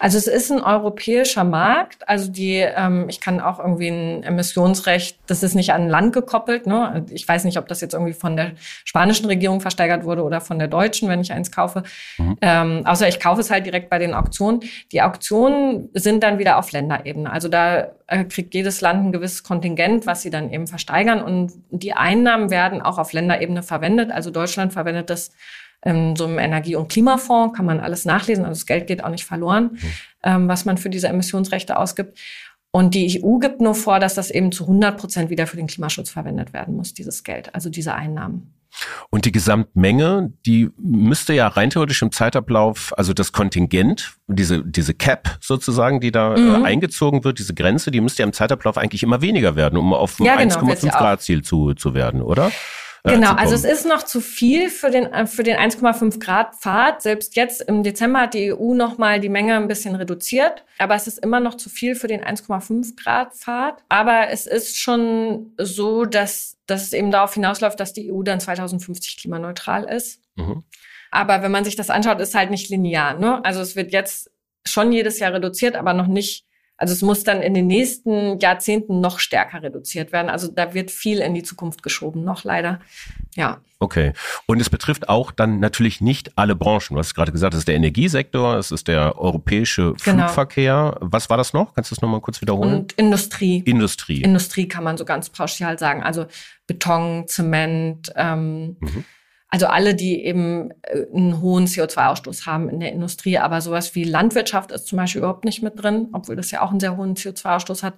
Also 0.00 0.18
es 0.18 0.26
ist 0.26 0.50
ein 0.50 0.60
europäischer 0.60 1.44
Markt. 1.44 2.08
Also 2.08 2.30
die, 2.30 2.56
ähm, 2.56 3.06
ich 3.08 3.20
kann 3.20 3.40
auch 3.40 3.58
irgendwie 3.58 3.88
ein 3.88 4.22
Emissionsrecht, 4.22 5.18
das 5.26 5.42
ist 5.42 5.54
nicht 5.54 5.72
an 5.72 5.88
Land 5.88 6.12
gekoppelt. 6.12 6.66
Ne? 6.66 7.06
Ich 7.10 7.26
weiß 7.26 7.44
nicht, 7.44 7.58
ob 7.58 7.68
das 7.68 7.80
jetzt 7.80 7.94
irgendwie 7.94 8.12
von 8.12 8.36
der 8.36 8.52
spanischen 8.84 9.26
Regierung 9.26 9.60
versteigert 9.60 10.04
wurde 10.04 10.22
oder 10.22 10.40
von 10.40 10.58
der 10.58 10.68
deutschen, 10.68 11.08
wenn 11.08 11.20
ich 11.20 11.32
eins 11.32 11.50
kaufe. 11.52 11.82
Mhm. 12.18 12.36
Ähm, 12.40 12.82
außer 12.84 13.08
ich 13.08 13.20
kaufe 13.20 13.40
es 13.40 13.50
halt 13.50 13.66
direkt 13.66 13.90
bei 13.90 13.98
den 13.98 14.14
Auktionen. 14.14 14.60
Die 14.92 15.02
Auktionen 15.02 15.90
sind 15.94 16.22
dann 16.22 16.38
wieder 16.38 16.58
auf 16.58 16.72
Länderebene. 16.72 17.30
Also 17.30 17.48
da 17.48 17.88
äh, 18.06 18.24
kriegt 18.24 18.54
jedes 18.54 18.80
Land 18.80 19.06
ein 19.06 19.12
gewisses 19.12 19.42
Kontingent, 19.42 20.06
was 20.06 20.22
sie 20.22 20.30
dann 20.30 20.50
eben 20.50 20.66
versteigern. 20.66 21.22
Und 21.22 21.52
die 21.70 21.92
Einnahmen 21.92 22.50
werden 22.50 22.82
auch 22.82 22.98
auf 22.98 23.12
Länderebene 23.12 23.62
verwendet. 23.62 24.10
Also 24.10 24.30
Deutschland 24.30 24.72
verwendet 24.72 25.10
das 25.10 25.32
in 25.84 26.16
so 26.16 26.24
einem 26.24 26.38
Energie- 26.38 26.76
und 26.76 26.88
Klimafonds, 26.88 27.56
kann 27.56 27.66
man 27.66 27.80
alles 27.80 28.04
nachlesen, 28.04 28.44
also 28.44 28.58
das 28.60 28.66
Geld 28.66 28.86
geht 28.86 29.04
auch 29.04 29.10
nicht 29.10 29.24
verloren, 29.24 29.70
mhm. 29.72 29.92
ähm, 30.24 30.48
was 30.48 30.64
man 30.64 30.76
für 30.76 30.90
diese 30.90 31.08
Emissionsrechte 31.08 31.76
ausgibt. 31.76 32.18
Und 32.70 32.94
die 32.94 33.22
EU 33.22 33.38
gibt 33.38 33.60
nur 33.60 33.74
vor, 33.74 33.98
dass 33.98 34.14
das 34.14 34.30
eben 34.30 34.52
zu 34.52 34.64
100 34.64 34.98
Prozent 34.98 35.30
wieder 35.30 35.46
für 35.46 35.56
den 35.56 35.68
Klimaschutz 35.68 36.10
verwendet 36.10 36.52
werden 36.52 36.76
muss, 36.76 36.92
dieses 36.94 37.24
Geld, 37.24 37.54
also 37.54 37.70
diese 37.70 37.94
Einnahmen. 37.94 38.54
Und 39.10 39.24
die 39.24 39.32
Gesamtmenge, 39.32 40.32
die 40.44 40.70
müsste 40.76 41.32
ja 41.32 41.48
rein 41.48 41.70
theoretisch 41.70 42.02
im 42.02 42.12
Zeitablauf, 42.12 42.92
also 42.96 43.14
das 43.14 43.32
Kontingent, 43.32 44.18
diese, 44.26 44.62
diese 44.62 44.94
Cap 44.94 45.38
sozusagen, 45.40 46.00
die 46.00 46.12
da 46.12 46.34
äh, 46.34 46.40
mhm. 46.40 46.64
äh, 46.64 46.66
eingezogen 46.66 47.24
wird, 47.24 47.38
diese 47.38 47.54
Grenze, 47.54 47.90
die 47.90 48.00
müsste 48.00 48.22
ja 48.22 48.26
im 48.26 48.34
Zeitablauf 48.34 48.76
eigentlich 48.76 49.02
immer 49.02 49.22
weniger 49.22 49.56
werden, 49.56 49.78
um 49.78 49.94
auf 49.94 50.20
ein 50.20 50.26
ja, 50.26 50.36
genau, 50.36 50.54
1,5 50.54 50.90
Grad 50.90 51.22
Ziel 51.22 51.42
zu, 51.42 51.74
zu 51.74 51.94
werden, 51.94 52.20
oder? 52.20 52.52
Genau, 53.08 53.32
also 53.32 53.54
es 53.54 53.64
ist 53.64 53.86
noch 53.86 54.02
zu 54.02 54.20
viel 54.20 54.70
für 54.70 54.90
den, 54.90 55.06
äh, 55.06 55.26
für 55.26 55.42
den 55.42 55.56
1,5 55.56 56.18
Grad 56.20 56.54
Pfad. 56.56 57.02
Selbst 57.02 57.36
jetzt 57.36 57.62
im 57.62 57.82
Dezember 57.82 58.22
hat 58.22 58.34
die 58.34 58.52
EU 58.52 58.74
nochmal 58.74 59.20
die 59.20 59.28
Menge 59.28 59.56
ein 59.56 59.68
bisschen 59.68 59.94
reduziert. 59.94 60.64
Aber 60.78 60.94
es 60.94 61.06
ist 61.06 61.18
immer 61.18 61.40
noch 61.40 61.56
zu 61.56 61.68
viel 61.68 61.94
für 61.94 62.06
den 62.06 62.22
1,5 62.22 62.96
Grad 62.96 63.34
Pfad. 63.34 63.82
Aber 63.88 64.28
es 64.28 64.46
ist 64.46 64.78
schon 64.78 65.52
so, 65.58 66.04
dass, 66.04 66.56
dass 66.66 66.82
es 66.82 66.92
eben 66.92 67.10
darauf 67.10 67.34
hinausläuft, 67.34 67.78
dass 67.80 67.92
die 67.92 68.12
EU 68.12 68.22
dann 68.22 68.40
2050 68.40 69.16
klimaneutral 69.16 69.84
ist. 69.84 70.20
Mhm. 70.36 70.64
Aber 71.10 71.42
wenn 71.42 71.52
man 71.52 71.64
sich 71.64 71.76
das 71.76 71.90
anschaut, 71.90 72.20
ist 72.20 72.34
halt 72.34 72.50
nicht 72.50 72.68
linear. 72.68 73.18
Ne? 73.18 73.44
Also 73.44 73.60
es 73.60 73.76
wird 73.76 73.92
jetzt 73.92 74.30
schon 74.66 74.92
jedes 74.92 75.18
Jahr 75.18 75.32
reduziert, 75.32 75.76
aber 75.76 75.94
noch 75.94 76.06
nicht 76.06 76.44
also 76.78 76.94
es 76.94 77.02
muss 77.02 77.24
dann 77.24 77.42
in 77.42 77.54
den 77.54 77.66
nächsten 77.66 78.38
Jahrzehnten 78.38 79.00
noch 79.00 79.18
stärker 79.18 79.62
reduziert 79.62 80.12
werden. 80.12 80.30
Also 80.30 80.46
da 80.48 80.74
wird 80.74 80.92
viel 80.92 81.18
in 81.18 81.34
die 81.34 81.42
Zukunft 81.42 81.82
geschoben, 81.82 82.22
noch 82.22 82.44
leider. 82.44 82.80
Ja. 83.34 83.60
Okay. 83.80 84.12
Und 84.46 84.60
es 84.60 84.70
betrifft 84.70 85.08
auch 85.08 85.32
dann 85.32 85.58
natürlich 85.58 86.00
nicht 86.00 86.38
alle 86.38 86.54
Branchen. 86.54 86.94
Du 86.94 86.98
hast 86.98 87.14
gerade 87.14 87.32
gesagt, 87.32 87.54
es 87.54 87.60
ist 87.60 87.68
der 87.68 87.74
Energiesektor, 87.74 88.56
es 88.56 88.70
ist 88.70 88.86
der 88.86 89.18
europäische 89.18 89.94
genau. 90.04 90.26
Flugverkehr. 90.26 90.96
Was 91.00 91.28
war 91.28 91.36
das 91.36 91.52
noch? 91.52 91.74
Kannst 91.74 91.90
du 91.90 91.96
das 91.96 92.02
nochmal 92.02 92.20
kurz 92.20 92.40
wiederholen? 92.40 92.74
Und 92.74 92.92
Industrie. 92.92 93.58
Industrie. 93.66 94.22
Industrie 94.22 94.68
kann 94.68 94.84
man 94.84 94.96
so 94.96 95.04
ganz 95.04 95.30
pauschal 95.30 95.80
sagen. 95.80 96.04
Also 96.04 96.26
Beton, 96.68 97.26
Zement, 97.26 98.12
ähm, 98.14 98.76
mhm. 98.78 99.04
Also 99.50 99.66
alle, 99.66 99.94
die 99.94 100.24
eben 100.24 100.70
äh, 100.82 101.06
einen 101.14 101.40
hohen 101.40 101.66
CO2-Ausstoß 101.66 102.46
haben 102.46 102.68
in 102.68 102.80
der 102.80 102.92
Industrie, 102.92 103.38
aber 103.38 103.60
sowas 103.60 103.94
wie 103.94 104.04
Landwirtschaft 104.04 104.72
ist 104.72 104.86
zum 104.86 104.98
Beispiel 104.98 105.20
überhaupt 105.20 105.44
nicht 105.44 105.62
mit 105.62 105.82
drin, 105.82 106.08
obwohl 106.12 106.36
das 106.36 106.50
ja 106.50 106.60
auch 106.60 106.70
einen 106.70 106.80
sehr 106.80 106.96
hohen 106.96 107.14
CO2-Ausstoß 107.14 107.82
hat. 107.82 107.94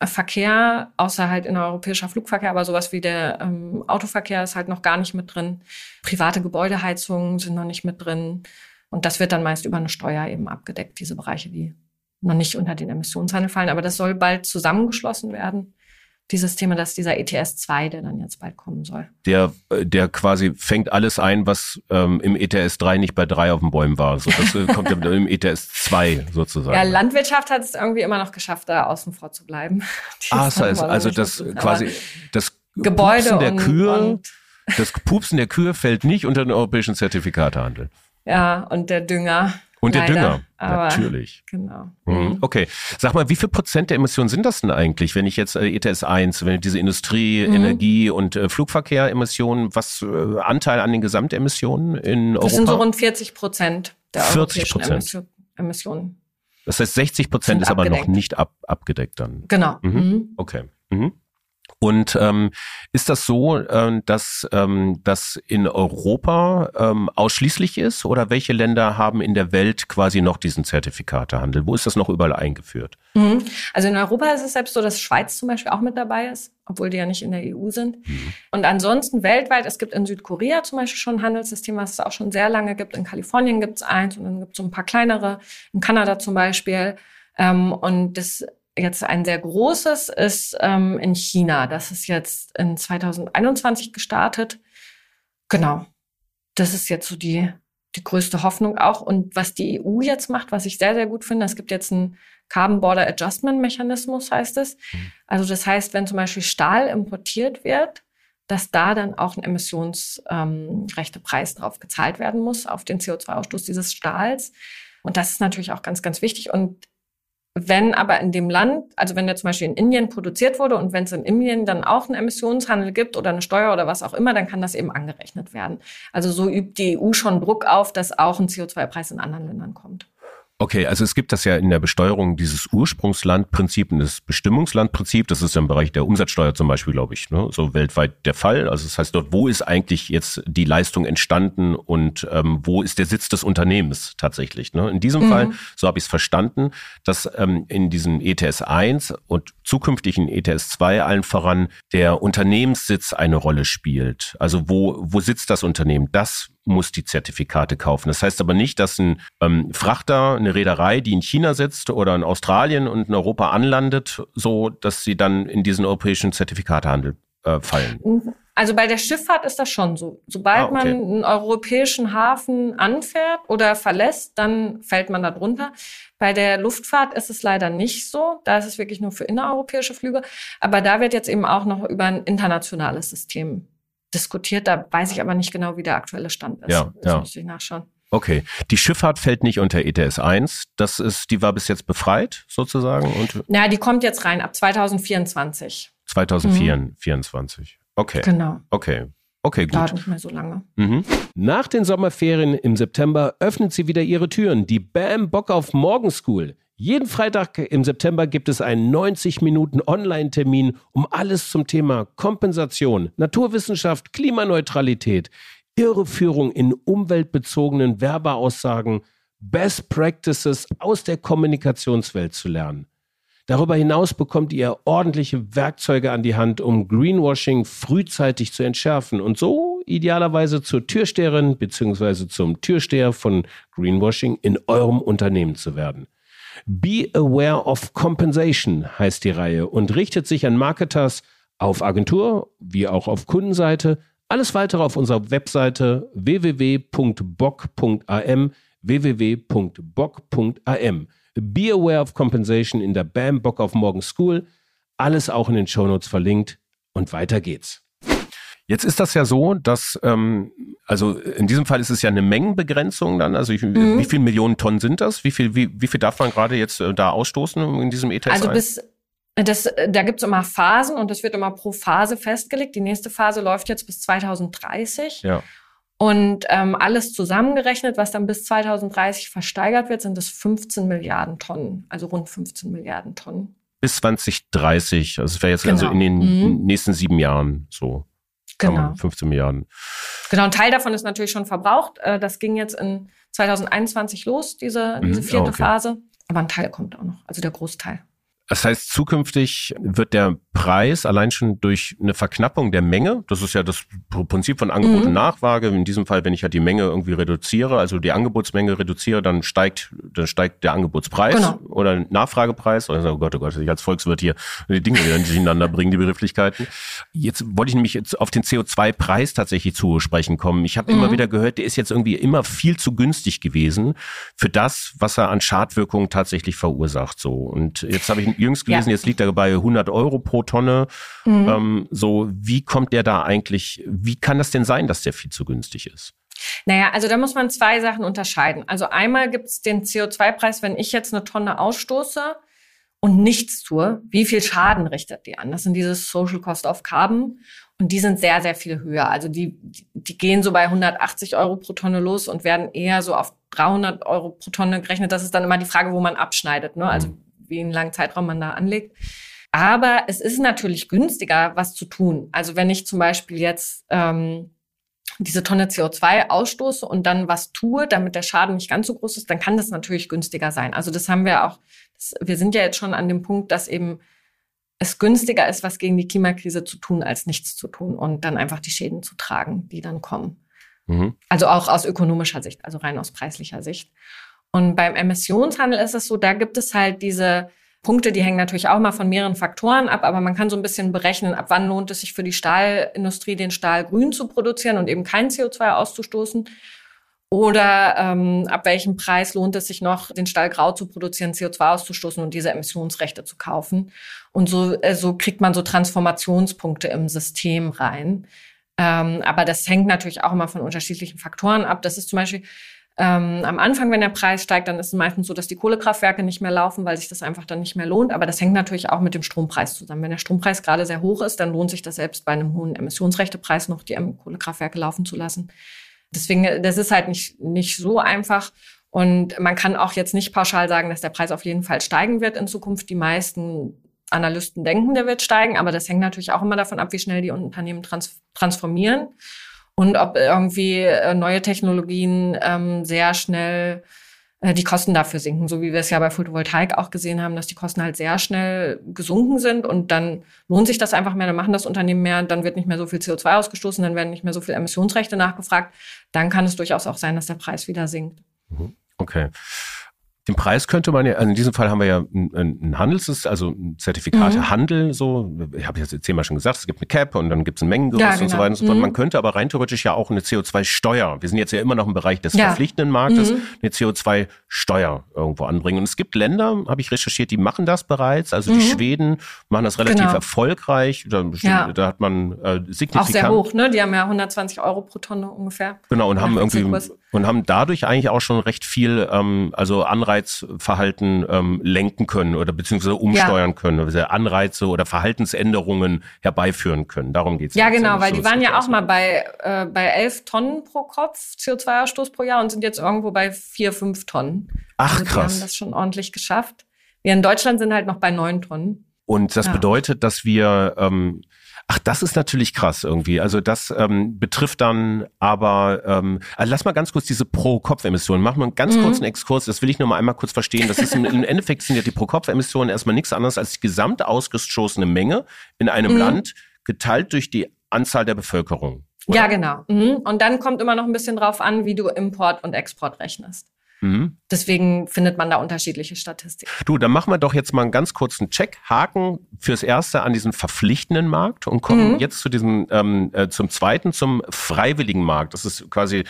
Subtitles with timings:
[0.00, 4.68] Äh, Verkehr, außer halt in europäischer Flugverkehr, aber sowas wie der ähm, Autoverkehr ist halt
[4.68, 5.60] noch gar nicht mit drin.
[6.02, 8.42] Private Gebäudeheizungen sind noch nicht mit drin.
[8.88, 11.74] Und das wird dann meist über eine Steuer eben abgedeckt, diese Bereiche, die
[12.22, 13.68] noch nicht unter den Emissionshandel fallen.
[13.68, 15.74] Aber das soll bald zusammengeschlossen werden
[16.30, 19.08] dieses Thema, dass dieser ETS 2, der dann jetzt bald kommen soll.
[19.26, 23.52] Der, äh, der quasi fängt alles ein, was ähm, im ETS 3 nicht bei 3
[23.52, 24.18] auf den Bäumen war.
[24.18, 26.76] So, das äh, kommt im ETS 2 sozusagen.
[26.76, 29.82] Ja, Landwirtschaft hat es irgendwie immer noch geschafft, da außen vor zu bleiben.
[30.30, 31.90] ah, das heißt, also das quasi
[32.32, 34.32] das Gebäude Pupsen der und, Kühe, und
[34.76, 37.88] das Pupsen der Kühe fällt nicht unter den europäischen Zertifikatehandel.
[38.24, 39.54] Ja, und der Dünger.
[39.80, 41.44] Und der Dünger, Aber natürlich.
[41.50, 41.90] Genau.
[42.06, 42.14] Mhm.
[42.14, 42.38] mhm.
[42.40, 42.66] Okay.
[42.98, 45.68] Sag mal, wie viel Prozent der Emissionen sind das denn eigentlich, wenn ich jetzt äh,
[45.68, 47.54] ETS 1, wenn ich diese Industrie, mhm.
[47.54, 52.46] Energie und äh, Flugverkehr-Emissionen, was äh, Anteil an den Gesamtemissionen in Europa?
[52.46, 55.24] Das sind so rund 40 Prozent der 40 Prozent.
[55.56, 56.20] Emissionen.
[56.64, 59.44] Das heißt, 60 Prozent ist aber noch nicht ab, abgedeckt dann.
[59.48, 59.78] Genau.
[59.82, 59.92] Mhm.
[59.92, 60.28] mhm.
[60.36, 60.64] Okay.
[61.78, 62.52] Und ähm,
[62.92, 68.96] ist das so, ähm, dass ähm, das in Europa ähm, ausschließlich ist oder welche Länder
[68.96, 71.66] haben in der Welt quasi noch diesen Zertifikatehandel?
[71.66, 72.96] Wo ist das noch überall eingeführt?
[73.12, 73.44] Mhm.
[73.74, 76.50] Also in Europa ist es selbst so, dass Schweiz zum Beispiel auch mit dabei ist,
[76.64, 78.08] obwohl die ja nicht in der EU sind.
[78.08, 78.32] Mhm.
[78.52, 82.12] Und ansonsten weltweit, es gibt in Südkorea zum Beispiel schon ein Handelssystem, was es auch
[82.12, 82.96] schon sehr lange gibt.
[82.96, 85.40] In Kalifornien gibt es eins und dann gibt es so ein paar kleinere,
[85.74, 86.96] in Kanada zum Beispiel.
[87.36, 91.66] Ähm, und das jetzt ein sehr großes ist ähm, in China.
[91.66, 94.60] Das ist jetzt in 2021 gestartet.
[95.48, 95.86] Genau.
[96.54, 97.52] Das ist jetzt so die,
[97.94, 99.00] die größte Hoffnung auch.
[99.00, 101.92] Und was die EU jetzt macht, was ich sehr, sehr gut finde, es gibt jetzt
[101.92, 102.18] einen
[102.48, 104.76] Carbon Border Adjustment Mechanismus, heißt es.
[104.92, 105.12] Mhm.
[105.26, 108.02] Also das heißt, wenn zum Beispiel Stahl importiert wird,
[108.46, 113.92] dass da dann auch ein Emissionsrechtepreis ähm, drauf gezahlt werden muss auf den CO2-Ausstoß dieses
[113.92, 114.52] Stahls.
[115.02, 116.52] Und das ist natürlich auch ganz, ganz wichtig.
[116.52, 116.86] Und
[117.58, 120.92] wenn aber in dem Land, also wenn der zum Beispiel in Indien produziert wurde und
[120.92, 124.12] wenn es in Indien dann auch einen Emissionshandel gibt oder eine Steuer oder was auch
[124.12, 125.78] immer, dann kann das eben angerechnet werden.
[126.12, 129.72] Also so übt die EU schon Druck auf, dass auch ein CO2-Preis in anderen Ländern
[129.72, 130.06] kommt.
[130.58, 135.28] Okay, also es gibt das ja in der Besteuerung dieses Ursprungslandprinzip und das Bestimmungslandprinzip.
[135.28, 138.66] Das ist im Bereich der Umsatzsteuer zum Beispiel, glaube ich, ne, so weltweit der Fall.
[138.66, 142.98] Also das heißt dort, wo ist eigentlich jetzt die Leistung entstanden und ähm, wo ist
[142.98, 144.72] der Sitz des Unternehmens tatsächlich?
[144.72, 144.88] Ne?
[144.88, 145.28] In diesem mhm.
[145.28, 146.70] Fall, so habe ich es verstanden,
[147.04, 153.36] dass ähm, in diesem ETS 1 und zukünftigen ETS 2 allen voran der Unternehmenssitz eine
[153.36, 154.36] Rolle spielt.
[154.40, 156.08] Also wo, wo sitzt das Unternehmen?
[156.12, 158.08] Das muss die Zertifikate kaufen.
[158.08, 162.14] Das heißt aber nicht, dass ein ähm, Frachter, eine Reederei, die in China sitzt oder
[162.14, 167.60] in Australien und in Europa anlandet, so dass sie dann in diesen europäischen Zertifikatehandel äh,
[167.60, 168.34] fallen.
[168.56, 170.22] Also bei der Schifffahrt ist das schon so.
[170.26, 170.72] Sobald ah, okay.
[170.72, 175.72] man einen europäischen Hafen anfährt oder verlässt, dann fällt man da drunter.
[176.18, 178.40] Bei der Luftfahrt ist es leider nicht so.
[178.44, 180.22] Da ist es wirklich nur für innereuropäische Flüge.
[180.58, 183.68] Aber da wird jetzt eben auch noch über ein internationales System
[184.16, 184.66] diskutiert.
[184.66, 186.70] Da weiß ich aber nicht genau, wie der aktuelle Stand ist.
[186.70, 187.18] Ja, das ja.
[187.20, 187.84] muss ich nachschauen.
[188.10, 188.44] Okay.
[188.70, 190.64] Die Schifffahrt fällt nicht unter ETS 1.
[190.76, 193.12] Das ist, die war bis jetzt befreit, sozusagen.
[193.12, 195.92] Und Na, die kommt jetzt rein ab 2024.
[196.06, 197.78] 2024.
[197.78, 197.86] Mhm.
[197.96, 198.20] Okay.
[198.22, 198.60] Genau.
[198.70, 199.06] Okay.
[199.42, 199.74] Okay, gut.
[199.74, 200.62] Dauert nicht mehr so lange.
[200.74, 201.04] Mhm.
[201.34, 204.66] Nach den Sommerferien im September öffnet sie wieder ihre Türen.
[204.66, 206.56] Die Bam Bock auf Morgen School.
[206.78, 213.12] Jeden Freitag im September gibt es einen 90 Minuten Online-Termin, um alles zum Thema Kompensation,
[213.16, 215.30] Naturwissenschaft, Klimaneutralität,
[215.74, 219.00] Irreführung in umweltbezogenen Werbeaussagen,
[219.40, 222.86] Best Practices aus der Kommunikationswelt zu lernen.
[223.46, 229.38] Darüber hinaus bekommt ihr ordentliche Werkzeuge an die Hand, um Greenwashing frühzeitig zu entschärfen und
[229.38, 232.26] so idealerweise zur Türsteherin bzw.
[232.28, 236.06] zum Türsteher von Greenwashing in eurem Unternehmen zu werden.
[236.64, 241.22] Be Aware of Compensation heißt die Reihe und richtet sich an Marketers
[241.58, 243.98] auf Agentur wie auch auf Kundenseite.
[244.28, 246.92] Alles weitere auf unserer Webseite www.bock.am
[248.86, 249.48] www.bock.am.
[251.34, 254.46] Be Aware of Compensation in der BAM Bock auf Morgen School.
[254.96, 256.58] Alles auch in den Shownotes verlinkt
[256.92, 257.85] und weiter geht's.
[258.68, 260.50] Jetzt ist das ja so, dass, ähm,
[260.86, 263.36] also in diesem Fall ist es ja eine Mengenbegrenzung dann.
[263.36, 263.98] Also ich, mhm.
[263.98, 265.22] wie viele Millionen Tonnen sind das?
[265.22, 268.26] Wie viel, wie, wie viel darf man gerade jetzt äh, da ausstoßen in diesem ETS?
[268.26, 268.80] Also bis,
[269.36, 272.74] das, da gibt's immer Phasen und das wird immer pro Phase festgelegt.
[272.74, 275.22] Die nächste Phase läuft jetzt bis 2030.
[275.22, 275.44] Ja.
[275.98, 281.86] Und ähm, alles zusammengerechnet, was dann bis 2030 versteigert wird, sind es 15 Milliarden Tonnen,
[281.88, 283.54] also rund 15 Milliarden Tonnen.
[283.80, 285.92] Bis 2030, also es wäre jetzt also genau.
[285.92, 286.64] also in den mhm.
[286.66, 288.04] nächsten sieben Jahren so.
[288.58, 288.94] Genau.
[288.94, 289.66] 15 Milliarden.
[290.30, 291.98] Genau, ein Teil davon ist natürlich schon verbraucht.
[291.98, 295.24] Äh, das ging jetzt in 2021 los, diese, diese mhm.
[295.24, 295.62] vierte okay.
[295.62, 295.98] Phase.
[296.28, 298.02] Aber ein Teil kommt auch noch, also der Großteil.
[298.48, 303.54] Das heißt, zukünftig wird der Preis allein schon durch eine Verknappung der Menge, das ist
[303.54, 303.84] ja das
[304.28, 305.06] Prinzip von Angebot mhm.
[305.08, 305.68] und Nachfrage.
[305.68, 309.42] In diesem Fall, wenn ich halt die Menge irgendwie reduziere, also die Angebotsmenge reduziere, dann
[309.42, 311.58] steigt, dann steigt der Angebotspreis genau.
[311.64, 312.88] oder Nachfragepreis.
[312.88, 314.34] Also, oh Gott, oh Gott, ich als Volkswirt hier
[314.68, 316.68] die Dinge wieder durcheinander bringen, die Begrifflichkeiten.
[317.12, 320.64] Jetzt wollte ich nämlich jetzt auf den CO2-Preis tatsächlich zu sprechen kommen.
[320.64, 320.98] Ich habe mhm.
[320.98, 323.94] immer wieder gehört, der ist jetzt irgendwie immer viel zu günstig gewesen
[324.36, 327.18] für das, was er an Schadwirkungen tatsächlich verursacht.
[327.18, 327.34] So.
[327.34, 328.94] Und jetzt habe ich jüngst gelesen, ja.
[328.94, 330.86] jetzt liegt er bei 100 Euro pro Tonne.
[331.24, 331.48] Mhm.
[331.48, 335.30] Ähm, so, wie kommt der da eigentlich, wie kann das denn sein, dass der viel
[335.30, 336.14] zu günstig ist?
[336.66, 338.64] Naja, also da muss man zwei Sachen unterscheiden.
[338.66, 342.36] Also einmal gibt es den CO2-Preis, wenn ich jetzt eine Tonne ausstoße
[343.00, 345.50] und nichts tue, wie viel Schaden richtet die an?
[345.50, 347.38] Das sind diese Social Cost of Carbon
[347.78, 349.08] und die sind sehr, sehr viel höher.
[349.08, 349.58] Also die,
[349.94, 354.04] die gehen so bei 180 Euro pro Tonne los und werden eher so auf 300
[354.06, 355.12] Euro pro Tonne gerechnet.
[355.12, 356.76] Das ist dann immer die Frage, wo man abschneidet.
[356.76, 356.88] Ne?
[356.88, 358.96] Also mhm wie einen langen Zeitraum man da anlegt.
[359.52, 362.28] Aber es ist natürlich günstiger, was zu tun.
[362.32, 364.50] Also wenn ich zum Beispiel jetzt ähm,
[365.18, 369.16] diese Tonne CO2 ausstoße und dann was tue, damit der Schaden nicht ganz so groß
[369.16, 370.74] ist, dann kann das natürlich günstiger sein.
[370.74, 371.58] Also das haben wir auch,
[371.94, 374.00] das, wir sind ja jetzt schon an dem Punkt, dass eben
[374.78, 378.36] es günstiger ist, was gegen die Klimakrise zu tun, als nichts zu tun und dann
[378.36, 380.44] einfach die Schäden zu tragen, die dann kommen.
[380.86, 381.16] Mhm.
[381.28, 383.90] Also auch aus ökonomischer Sicht, also rein aus preislicher Sicht.
[384.56, 387.50] Und beim Emissionshandel ist es so, da gibt es halt diese
[387.82, 390.62] Punkte, die hängen natürlich auch mal von mehreren Faktoren ab, aber man kann so ein
[390.62, 394.78] bisschen berechnen, ab wann lohnt es sich für die Stahlindustrie, den Stahl grün zu produzieren
[394.78, 396.48] und eben kein CO2 auszustoßen.
[397.28, 401.74] Oder ähm, ab welchem Preis lohnt es sich noch, den Stall grau zu produzieren, CO2
[401.74, 403.92] auszustoßen und diese Emissionsrechte zu kaufen?
[404.32, 408.26] Und so, äh, so kriegt man so Transformationspunkte im System rein.
[408.78, 411.82] Ähm, aber das hängt natürlich auch immer von unterschiedlichen Faktoren ab.
[411.82, 412.42] Das ist zum Beispiel
[412.98, 416.22] ähm, am Anfang, wenn der Preis steigt, dann ist es meistens so, dass die Kohlekraftwerke
[416.22, 418.10] nicht mehr laufen, weil sich das einfach dann nicht mehr lohnt.
[418.10, 420.02] Aber das hängt natürlich auch mit dem Strompreis zusammen.
[420.02, 422.74] Wenn der Strompreis gerade sehr hoch ist, dann lohnt sich das selbst bei einem hohen
[422.74, 425.52] Emissionsrechtepreis noch, die Kohlekraftwerke laufen zu lassen.
[426.14, 428.52] Deswegen, das ist halt nicht, nicht so einfach.
[428.88, 432.22] Und man kann auch jetzt nicht pauschal sagen, dass der Preis auf jeden Fall steigen
[432.22, 432.88] wird in Zukunft.
[432.88, 433.74] Die meisten
[434.08, 437.20] Analysten denken, der wird steigen, aber das hängt natürlich auch immer davon ab, wie schnell
[437.20, 439.08] die Unternehmen trans transformieren
[439.76, 443.82] und ob irgendwie äh, neue Technologien ähm, sehr schnell
[444.40, 447.36] äh, die Kosten dafür sinken, so wie wir es ja bei Photovoltaik auch gesehen haben,
[447.36, 451.26] dass die Kosten halt sehr schnell gesunken sind und dann lohnt sich das einfach mehr,
[451.26, 454.10] dann machen das Unternehmen mehr, dann wird nicht mehr so viel CO2 ausgestoßen, dann werden
[454.10, 455.74] nicht mehr so viele Emissionsrechte nachgefragt,
[456.10, 458.22] dann kann es durchaus auch sein, dass der Preis wieder sinkt.
[458.48, 458.76] Mhm.
[458.98, 459.28] Okay.
[460.28, 463.50] Den Preis könnte man ja, also in diesem Fall haben wir ja ein, Handels, also
[463.50, 464.50] ein Zertifikate mhm.
[464.50, 467.58] Handel, so, ich habe jetzt zehnmal schon gesagt, es gibt eine Cap und dann gibt
[467.58, 468.22] es ein Mengengerüst ja, genau.
[468.24, 468.42] und so genau.
[468.42, 468.76] weiter und so fort.
[468.76, 468.82] Mhm.
[468.82, 471.86] Man könnte aber rein theoretisch ja auch eine CO2-Steuer, wir sind jetzt ja immer noch
[471.86, 472.46] im Bereich des ja.
[472.46, 473.42] verpflichtenden Marktes, mhm.
[473.62, 475.78] eine CO2-Steuer irgendwo anbringen.
[475.78, 478.62] Und es gibt Länder, habe ich recherchiert, die machen das bereits, also die mhm.
[478.62, 479.16] Schweden
[479.48, 480.14] machen das relativ genau.
[480.14, 481.72] erfolgreich, da, ja.
[481.72, 482.96] da, hat man äh, signifikant...
[482.96, 483.70] Auch sehr hoch, ne?
[483.70, 485.78] Die haben ja 120 Euro pro Tonne ungefähr.
[485.88, 486.64] Genau, und haben irgendwie,
[487.12, 492.34] und haben dadurch eigentlich auch schon recht viel, ähm, also Anreiz Anreizverhalten ähm, lenken können
[492.34, 493.54] oder beziehungsweise umsteuern ja.
[493.54, 497.12] können, also Anreize oder Verhaltensänderungen herbeiführen können.
[497.12, 497.56] Darum geht es.
[497.56, 500.84] Ja, genau, weil so die waren ja auch mal bei, äh, bei 11 Tonnen pro
[500.84, 504.48] Kopf CO2-Ausstoß pro Jahr und sind jetzt irgendwo bei 4, 5 Tonnen.
[504.76, 505.14] Ach, also krass.
[505.14, 506.66] Die haben das schon ordentlich geschafft.
[507.02, 508.92] Wir in Deutschland sind halt noch bei 9 Tonnen.
[509.04, 509.52] Und das ja.
[509.52, 511.22] bedeutet, dass wir ähm,
[511.68, 513.20] Ach, das ist natürlich krass irgendwie.
[513.20, 518.22] Also das ähm, betrifft dann aber, ähm, also lass mal ganz kurz diese Pro-Kopf-Emissionen.
[518.22, 518.82] Machen wir einen ganz mhm.
[518.82, 519.46] kurzen Exkurs.
[519.46, 520.68] Das will ich nur mal einmal kurz verstehen.
[520.68, 524.04] Das ist im, im Endeffekt sind ja die Pro-Kopf-Emissionen erstmal nichts anderes als die gesamt
[524.04, 525.24] ausgestoßene Menge
[525.58, 525.98] in einem mhm.
[525.98, 528.84] Land geteilt durch die Anzahl der Bevölkerung.
[529.08, 529.16] Oder?
[529.16, 529.64] Ja, genau.
[529.66, 529.96] Mhm.
[530.04, 533.48] Und dann kommt immer noch ein bisschen drauf an, wie du Import und Export rechnest.
[533.80, 534.16] Mhm.
[534.30, 536.50] Deswegen findet man da unterschiedliche Statistiken.
[536.64, 540.12] Du, dann machen wir doch jetzt mal einen ganz kurzen Check, Haken fürs Erste an
[540.12, 541.98] diesen verpflichtenden Markt und kommen mhm.
[541.98, 545.34] jetzt zu diesem, ähm, äh, zum Zweiten, zum freiwilligen Markt.
[545.34, 546.04] Das ist quasi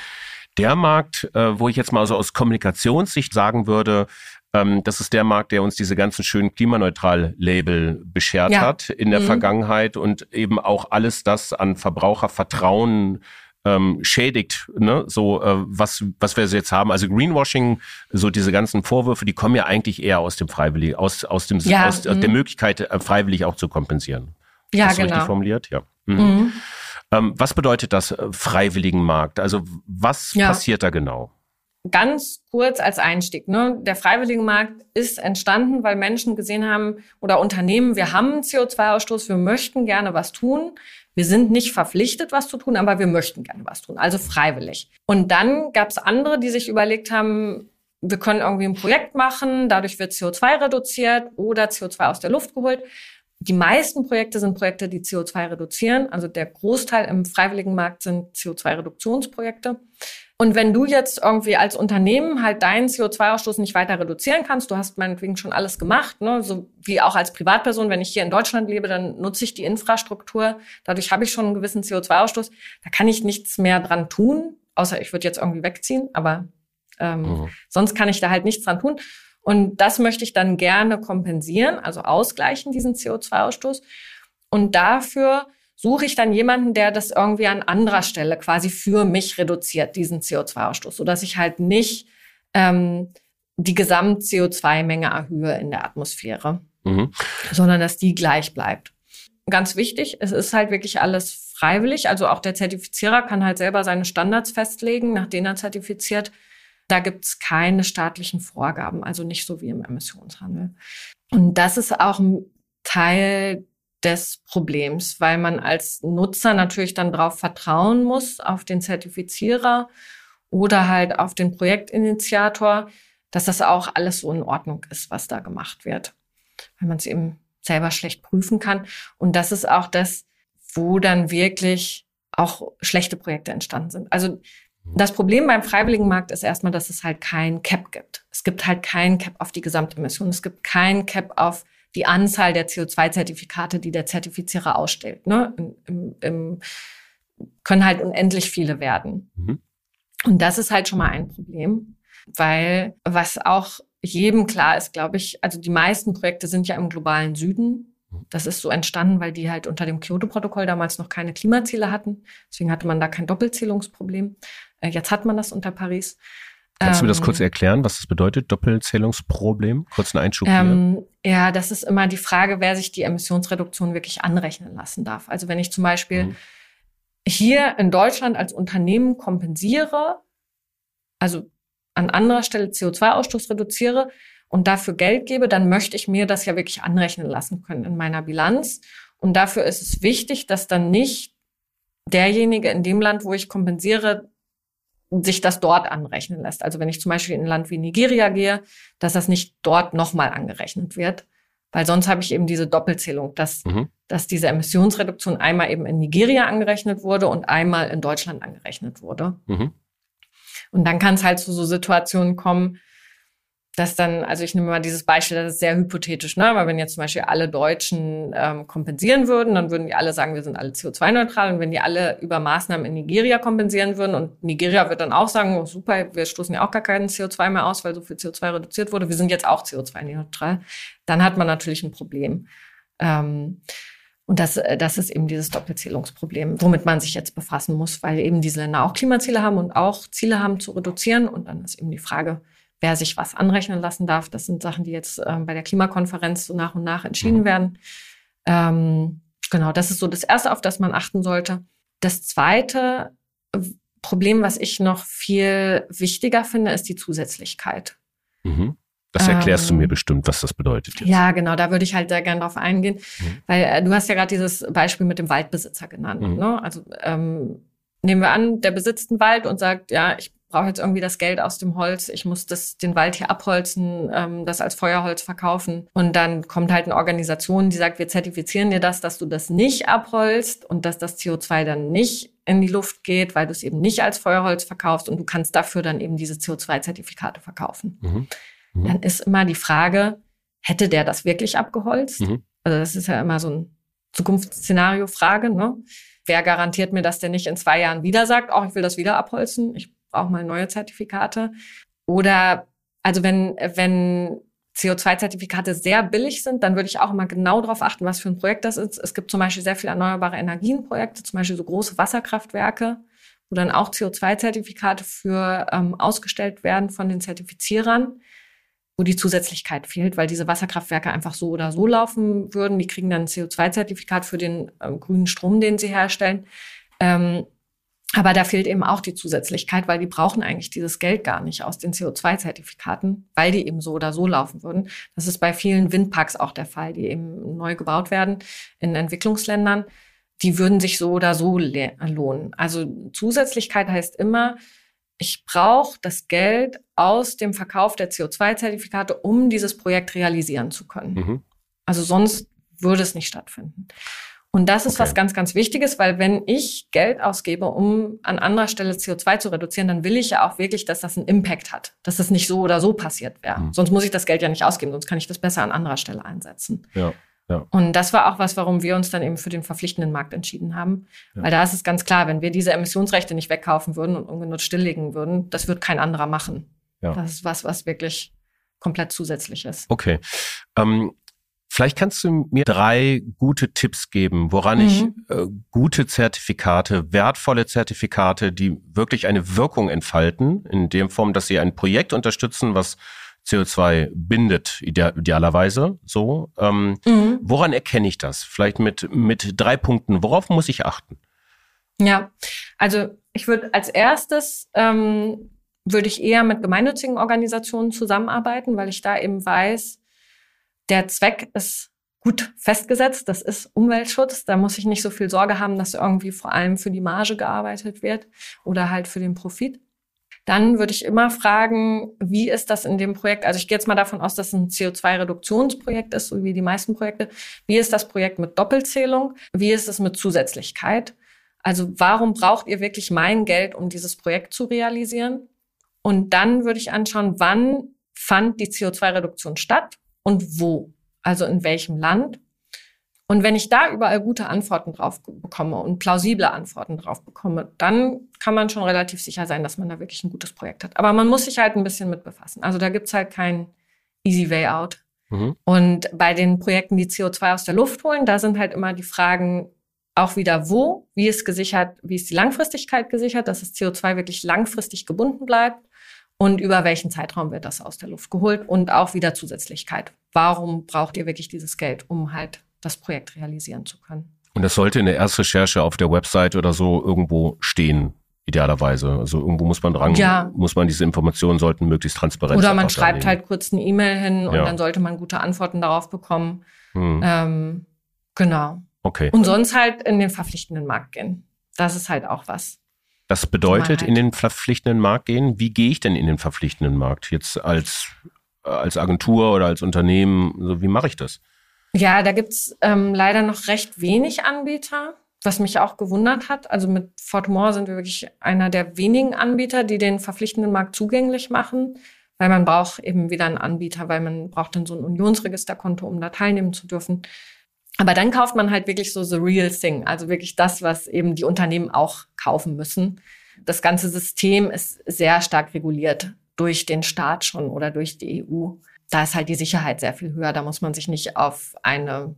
[0.58, 4.06] der Markt, äh, wo ich jetzt mal so aus Kommunikationssicht sagen würde,
[4.54, 8.60] ähm, das ist der Markt, der uns diese ganzen schönen Klimaneutral-Label beschert ja.
[8.60, 9.26] hat in der mhm.
[9.26, 13.22] Vergangenheit und eben auch alles das an Verbrauchervertrauen
[13.66, 15.04] ähm, schädigt, ne?
[15.08, 16.92] so äh, was, was wir jetzt haben.
[16.92, 21.24] Also Greenwashing, so diese ganzen Vorwürfe, die kommen ja eigentlich eher aus dem Freiwilligen, aus,
[21.24, 22.32] aus, dem, ja, aus der mhm.
[22.32, 24.36] Möglichkeit, äh, freiwillig auch zu kompensieren.
[24.72, 25.08] Ja, ist das genau.
[25.08, 25.68] richtig formuliert?
[25.70, 25.82] Ja.
[26.06, 26.16] Mhm.
[26.16, 26.52] Mhm.
[27.10, 29.40] Ähm, was bedeutet das äh, freiwilligen Markt?
[29.40, 30.46] Also was ja.
[30.46, 31.32] passiert da genau?
[31.90, 33.48] Ganz kurz als Einstieg.
[33.48, 33.78] Ne?
[33.82, 39.86] Der Freiwilligenmarkt ist entstanden, weil Menschen gesehen haben oder Unternehmen, wir haben CO2-Ausstoß, wir möchten
[39.86, 40.72] gerne was tun.
[41.16, 44.90] Wir sind nicht verpflichtet, was zu tun, aber wir möchten gerne was tun, also freiwillig.
[45.06, 47.70] Und dann gab es andere, die sich überlegt haben,
[48.02, 52.54] wir können irgendwie ein Projekt machen, dadurch wird CO2 reduziert oder CO2 aus der Luft
[52.54, 52.82] geholt.
[53.40, 56.08] Die meisten Projekte sind Projekte, die CO2 reduzieren.
[56.10, 59.76] Also der Großteil im freiwilligen Markt sind CO2-Reduktionsprojekte.
[60.38, 64.76] Und wenn du jetzt irgendwie als Unternehmen halt deinen CO2-Ausstoß nicht weiter reduzieren kannst, du
[64.76, 68.30] hast meinetwegen schon alles gemacht, ne, so wie auch als Privatperson, wenn ich hier in
[68.30, 72.50] Deutschland lebe, dann nutze ich die Infrastruktur, dadurch habe ich schon einen gewissen CO2-Ausstoß,
[72.84, 76.46] da kann ich nichts mehr dran tun, außer ich würde jetzt irgendwie wegziehen, aber
[77.00, 77.48] ähm, mhm.
[77.70, 79.00] sonst kann ich da halt nichts dran tun.
[79.40, 83.80] Und das möchte ich dann gerne kompensieren, also ausgleichen, diesen CO2-Ausstoß.
[84.50, 85.46] Und dafür
[85.76, 90.20] suche ich dann jemanden, der das irgendwie an anderer Stelle quasi für mich reduziert, diesen
[90.20, 92.08] CO2-Ausstoß, sodass ich halt nicht
[92.54, 93.12] ähm,
[93.58, 97.12] die Gesamt-CO2-Menge erhöhe in der Atmosphäre, mhm.
[97.52, 98.92] sondern dass die gleich bleibt.
[99.48, 102.08] Ganz wichtig, es ist halt wirklich alles freiwillig.
[102.08, 106.32] Also auch der Zertifizierer kann halt selber seine Standards festlegen, nach denen er zertifiziert.
[106.88, 110.74] Da gibt es keine staatlichen Vorgaben, also nicht so wie im Emissionshandel.
[111.30, 112.44] Und das ist auch ein
[112.82, 113.66] Teil
[114.06, 119.88] des Problems, weil man als Nutzer natürlich dann darauf vertrauen muss, auf den Zertifizierer
[120.48, 122.88] oder halt auf den Projektinitiator,
[123.32, 126.14] dass das auch alles so in Ordnung ist, was da gemacht wird,
[126.78, 128.86] weil man es eben selber schlecht prüfen kann.
[129.18, 130.24] Und das ist auch das,
[130.72, 134.12] wo dann wirklich auch schlechte Projekte entstanden sind.
[134.12, 134.40] Also
[134.84, 138.24] das Problem beim freiwilligen Markt ist erstmal, dass es halt kein Cap gibt.
[138.30, 140.28] Es gibt halt kein Cap auf die Gesamtemission.
[140.28, 141.64] Es gibt kein Cap auf
[141.96, 145.26] die Anzahl der CO2-Zertifikate, die der Zertifizierer ausstellt.
[145.26, 145.54] Ne?
[145.86, 146.60] Im, im,
[147.64, 149.30] können halt unendlich viele werden.
[149.34, 149.58] Mhm.
[150.24, 155.16] Und das ist halt schon mal ein Problem, weil was auch jedem klar ist, glaube
[155.16, 157.96] ich, also die meisten Projekte sind ja im globalen Süden.
[158.30, 162.24] Das ist so entstanden, weil die halt unter dem Kyoto-Protokoll damals noch keine Klimaziele hatten.
[162.50, 164.36] Deswegen hatte man da kein Doppelzählungsproblem.
[164.80, 166.18] Äh, jetzt hat man das unter Paris.
[166.78, 169.86] Kannst du mir das kurz ähm, erklären, was das bedeutet, Doppelzählungsproblem?
[169.94, 170.58] Kurz einen Einschub hier.
[170.58, 175.28] Ähm, ja, das ist immer die Frage, wer sich die Emissionsreduktion wirklich anrechnen lassen darf.
[175.28, 176.36] Also wenn ich zum Beispiel mhm.
[177.26, 180.18] hier in Deutschland als Unternehmen kompensiere,
[181.18, 181.50] also
[181.94, 184.10] an anderer Stelle CO2-Ausstoß reduziere
[184.48, 187.96] und dafür Geld gebe, dann möchte ich mir das ja wirklich anrechnen lassen können in
[187.96, 188.82] meiner Bilanz.
[189.16, 191.34] Und dafür ist es wichtig, dass dann nicht
[192.12, 194.30] derjenige in dem Land, wo ich kompensiere,
[195.10, 196.64] sich das dort anrechnen lässt.
[196.64, 198.62] Also wenn ich zum Beispiel in ein Land wie Nigeria gehe,
[198.98, 201.26] dass das nicht dort nochmal angerechnet wird.
[201.72, 203.88] Weil sonst habe ich eben diese Doppelzählung, dass, mhm.
[204.08, 209.38] dass diese Emissionsreduktion einmal eben in Nigeria angerechnet wurde und einmal in Deutschland angerechnet wurde.
[209.46, 209.72] Mhm.
[210.70, 212.80] Und dann kann es halt zu so Situationen kommen,
[213.76, 216.48] dass dann, also ich nehme mal dieses Beispiel, das ist sehr hypothetisch, ne?
[216.48, 220.34] Aber wenn jetzt zum Beispiel alle Deutschen ähm, kompensieren würden, dann würden die alle sagen,
[220.34, 221.52] wir sind alle CO2-neutral.
[221.52, 225.28] Und wenn die alle über Maßnahmen in Nigeria kompensieren würden und Nigeria wird dann auch
[225.28, 228.16] sagen, oh, super, wir stoßen ja auch gar keinen CO2 mehr aus, weil so viel
[228.16, 230.60] CO2 reduziert wurde, wir sind jetzt auch CO2-neutral,
[231.04, 232.48] dann hat man natürlich ein Problem.
[232.98, 233.60] Ähm,
[234.24, 238.18] und das, äh, das ist eben dieses Doppelzählungsproblem, womit man sich jetzt befassen muss, weil
[238.20, 241.28] eben diese Länder auch Klimaziele haben und auch Ziele haben zu reduzieren.
[241.28, 242.40] Und dann ist eben die Frage,
[242.80, 244.28] wer sich was anrechnen lassen darf.
[244.28, 247.44] Das sind Sachen, die jetzt ähm, bei der Klimakonferenz so nach und nach entschieden mhm.
[247.44, 247.78] werden.
[248.46, 251.64] Ähm, genau, das ist so das Erste, auf das man achten sollte.
[252.00, 253.16] Das Zweite
[254.02, 257.96] Problem, was ich noch viel wichtiger finde, ist die Zusätzlichkeit.
[258.44, 258.76] Mhm.
[259.10, 261.00] Das erklärst ähm, du mir bestimmt, was das bedeutet.
[261.00, 261.08] Jetzt.
[261.08, 263.42] Ja, genau, da würde ich halt sehr gerne drauf eingehen, mhm.
[263.46, 266.20] weil äh, du hast ja gerade dieses Beispiel mit dem Waldbesitzer genannt.
[266.20, 266.36] Mhm.
[266.36, 266.62] Ne?
[266.62, 267.64] Also ähm,
[268.02, 271.18] nehmen wir an, der besitzt einen Wald und sagt, ja, ich brauche jetzt irgendwie das
[271.18, 275.22] Geld aus dem Holz, ich muss das, den Wald hier abholzen, ähm, das als Feuerholz
[275.22, 275.88] verkaufen.
[275.92, 279.50] Und dann kommt halt eine Organisation, die sagt, wir zertifizieren dir das, dass du das
[279.50, 283.64] nicht abholst und dass das CO2 dann nicht in die Luft geht, weil du es
[283.64, 287.98] eben nicht als Feuerholz verkaufst und du kannst dafür dann eben diese CO2-Zertifikate verkaufen.
[288.00, 288.28] Mhm.
[288.74, 288.86] Mhm.
[288.86, 290.20] Dann ist immer die Frage,
[290.62, 292.20] hätte der das wirklich abgeholzt?
[292.20, 292.44] Mhm.
[292.62, 293.76] Also das ist ja immer so ein
[294.12, 295.76] Zukunftsszenario-Frage, ne?
[296.24, 298.96] Wer garantiert mir, dass der nicht in zwei Jahren wieder sagt, oh, ich will das
[298.96, 299.76] wieder abholzen?
[299.76, 301.52] Ich auch mal neue Zertifikate.
[302.06, 302.68] Oder
[303.02, 304.40] also wenn, wenn
[304.76, 308.36] CO2-Zertifikate sehr billig sind, dann würde ich auch immer genau darauf achten, was für ein
[308.36, 308.98] Projekt das ist.
[308.98, 312.98] Es gibt zum Beispiel sehr viele erneuerbare Energienprojekte, zum Beispiel so große Wasserkraftwerke,
[313.48, 318.20] wo dann auch CO2-Zertifikate für ähm, ausgestellt werden von den Zertifizierern,
[318.98, 322.78] wo die Zusätzlichkeit fehlt, weil diese Wasserkraftwerke einfach so oder so laufen würden.
[322.78, 326.46] Die kriegen dann ein CO2-Zertifikat für den ähm, grünen Strom, den sie herstellen.
[327.00, 327.46] Ähm,
[328.14, 331.64] aber da fehlt eben auch die Zusätzlichkeit, weil die brauchen eigentlich dieses Geld gar nicht
[331.64, 334.88] aus den CO2-Zertifikaten, weil die eben so oder so laufen würden.
[335.16, 338.38] Das ist bei vielen Windparks auch der Fall, die eben neu gebaut werden
[338.78, 339.84] in Entwicklungsländern.
[340.42, 342.54] Die würden sich so oder so lohnen.
[342.54, 344.56] Also Zusätzlichkeit heißt immer,
[345.18, 351.14] ich brauche das Geld aus dem Verkauf der CO2-Zertifikate, um dieses Projekt realisieren zu können.
[351.14, 351.42] Mhm.
[351.86, 353.88] Also sonst würde es nicht stattfinden.
[354.52, 355.02] Und das ist okay.
[355.02, 359.50] was ganz, ganz Wichtiges, weil wenn ich Geld ausgebe, um an anderer Stelle CO2 zu
[359.50, 362.46] reduzieren, dann will ich ja auch wirklich, dass das einen Impact hat, dass das nicht
[362.46, 363.60] so oder so passiert wäre.
[363.60, 363.72] Mhm.
[363.74, 365.98] Sonst muss ich das Geld ja nicht ausgeben, sonst kann ich das besser an anderer
[365.98, 366.86] Stelle einsetzen.
[366.94, 367.12] Ja.
[367.48, 367.66] Ja.
[367.70, 370.74] Und das war auch was, warum wir uns dann eben für den verpflichtenden Markt entschieden
[370.74, 371.06] haben.
[371.34, 371.44] Ja.
[371.44, 374.64] Weil da ist es ganz klar, wenn wir diese Emissionsrechte nicht wegkaufen würden und ungenutzt
[374.64, 376.74] stilllegen würden, das wird kein anderer machen.
[377.02, 377.12] Ja.
[377.12, 378.34] Das ist was, was wirklich
[378.80, 379.88] komplett zusätzlich ist.
[379.90, 380.18] Okay.
[380.76, 381.12] Ähm,
[381.76, 384.86] Vielleicht kannst du mir drei gute Tipps geben, woran mhm.
[384.86, 391.48] ich äh, gute Zertifikate, wertvolle Zertifikate, die wirklich eine Wirkung entfalten, in dem Form, dass
[391.48, 392.96] sie ein Projekt unterstützen, was
[393.46, 396.50] CO2 bindet, idealerweise so.
[396.56, 397.40] Ähm, mhm.
[397.42, 398.42] Woran erkenne ich das?
[398.42, 400.22] Vielleicht mit, mit drei Punkten.
[400.22, 401.18] Worauf muss ich achten?
[402.00, 402.30] Ja,
[402.78, 405.50] also ich würde als erstes ähm,
[405.84, 410.00] würde ich eher mit gemeinnützigen Organisationen zusammenarbeiten, weil ich da eben weiß,
[410.88, 413.28] der Zweck ist gut festgesetzt.
[413.28, 414.44] Das ist Umweltschutz.
[414.44, 417.36] Da muss ich nicht so viel Sorge haben, dass irgendwie vor allem für die Marge
[417.36, 418.26] gearbeitet wird
[418.64, 419.80] oder halt für den Profit.
[420.44, 423.44] Dann würde ich immer fragen, wie ist das in dem Projekt?
[423.44, 426.62] Also ich gehe jetzt mal davon aus, dass es ein CO2-Reduktionsprojekt ist, so wie die
[426.62, 427.28] meisten Projekte.
[427.66, 429.34] Wie ist das Projekt mit Doppelzählung?
[429.52, 431.14] Wie ist es mit Zusätzlichkeit?
[431.62, 435.48] Also warum braucht ihr wirklich mein Geld, um dieses Projekt zu realisieren?
[436.02, 439.96] Und dann würde ich anschauen, wann fand die CO2-Reduktion statt?
[440.26, 442.40] Und wo, also in welchem Land.
[443.28, 448.22] Und wenn ich da überall gute Antworten drauf bekomme und plausible Antworten drauf bekomme, dann
[448.40, 450.96] kann man schon relativ sicher sein, dass man da wirklich ein gutes Projekt hat.
[450.96, 452.64] Aber man muss sich halt ein bisschen mit befassen.
[452.64, 453.68] Also da gibt's halt kein
[454.24, 454.98] easy way out.
[455.30, 455.54] Mhm.
[455.62, 459.04] Und bei den Projekten, die CO2 aus der Luft holen, da sind halt immer die
[459.04, 459.70] Fragen
[460.16, 464.42] auch wieder wo, wie ist gesichert, wie ist die Langfristigkeit gesichert, dass das CO2 wirklich
[464.42, 465.85] langfristig gebunden bleibt
[466.38, 470.12] und über welchen Zeitraum wird das aus der Luft geholt und auch wieder Zusätzlichkeit.
[470.32, 474.36] Warum braucht ihr wirklich dieses Geld, um halt das Projekt realisieren zu können?
[474.54, 478.14] Und das sollte in der Erstrecherche auf der Website oder so irgendwo stehen,
[478.46, 479.10] idealerweise.
[479.10, 480.50] Also irgendwo muss man dran, ja.
[480.54, 482.70] muss man diese Informationen sollten möglichst transparent sein.
[482.70, 483.26] Oder man schreibt annehmen.
[483.26, 484.64] halt kurz eine E-Mail hin und ja.
[484.64, 486.64] dann sollte man gute Antworten darauf bekommen.
[486.92, 487.20] Hm.
[487.22, 487.86] Ähm,
[488.34, 488.82] genau.
[489.02, 489.30] Okay.
[489.32, 491.46] Und sonst halt in den verpflichtenden Markt gehen.
[491.76, 492.78] Das ist halt auch was.
[493.28, 495.58] Das bedeutet in den verpflichtenden Markt gehen.
[495.58, 497.30] Wie gehe ich denn in den verpflichtenden Markt?
[497.32, 498.08] Jetzt als,
[498.62, 501.40] als Agentur oder als Unternehmen, so wie mache ich das?
[501.92, 506.70] Ja, da gibt's ähm, leider noch recht wenig Anbieter, was mich auch gewundert hat.
[506.70, 511.50] Also mit Fortumore sind wir wirklich einer der wenigen Anbieter, die den verpflichtenden Markt zugänglich
[511.50, 511.98] machen,
[512.38, 516.20] weil man braucht eben wieder einen Anbieter, weil man braucht dann so ein Unionsregisterkonto, um
[516.20, 517.22] da teilnehmen zu dürfen.
[517.98, 521.34] Aber dann kauft man halt wirklich so the real thing, also wirklich das, was eben
[521.34, 523.20] die Unternehmen auch kaufen müssen.
[523.64, 528.72] Das ganze System ist sehr stark reguliert durch den Staat schon oder durch die EU.
[529.10, 530.52] Da ist halt die Sicherheit sehr viel höher.
[530.52, 532.34] Da muss man sich nicht auf eine,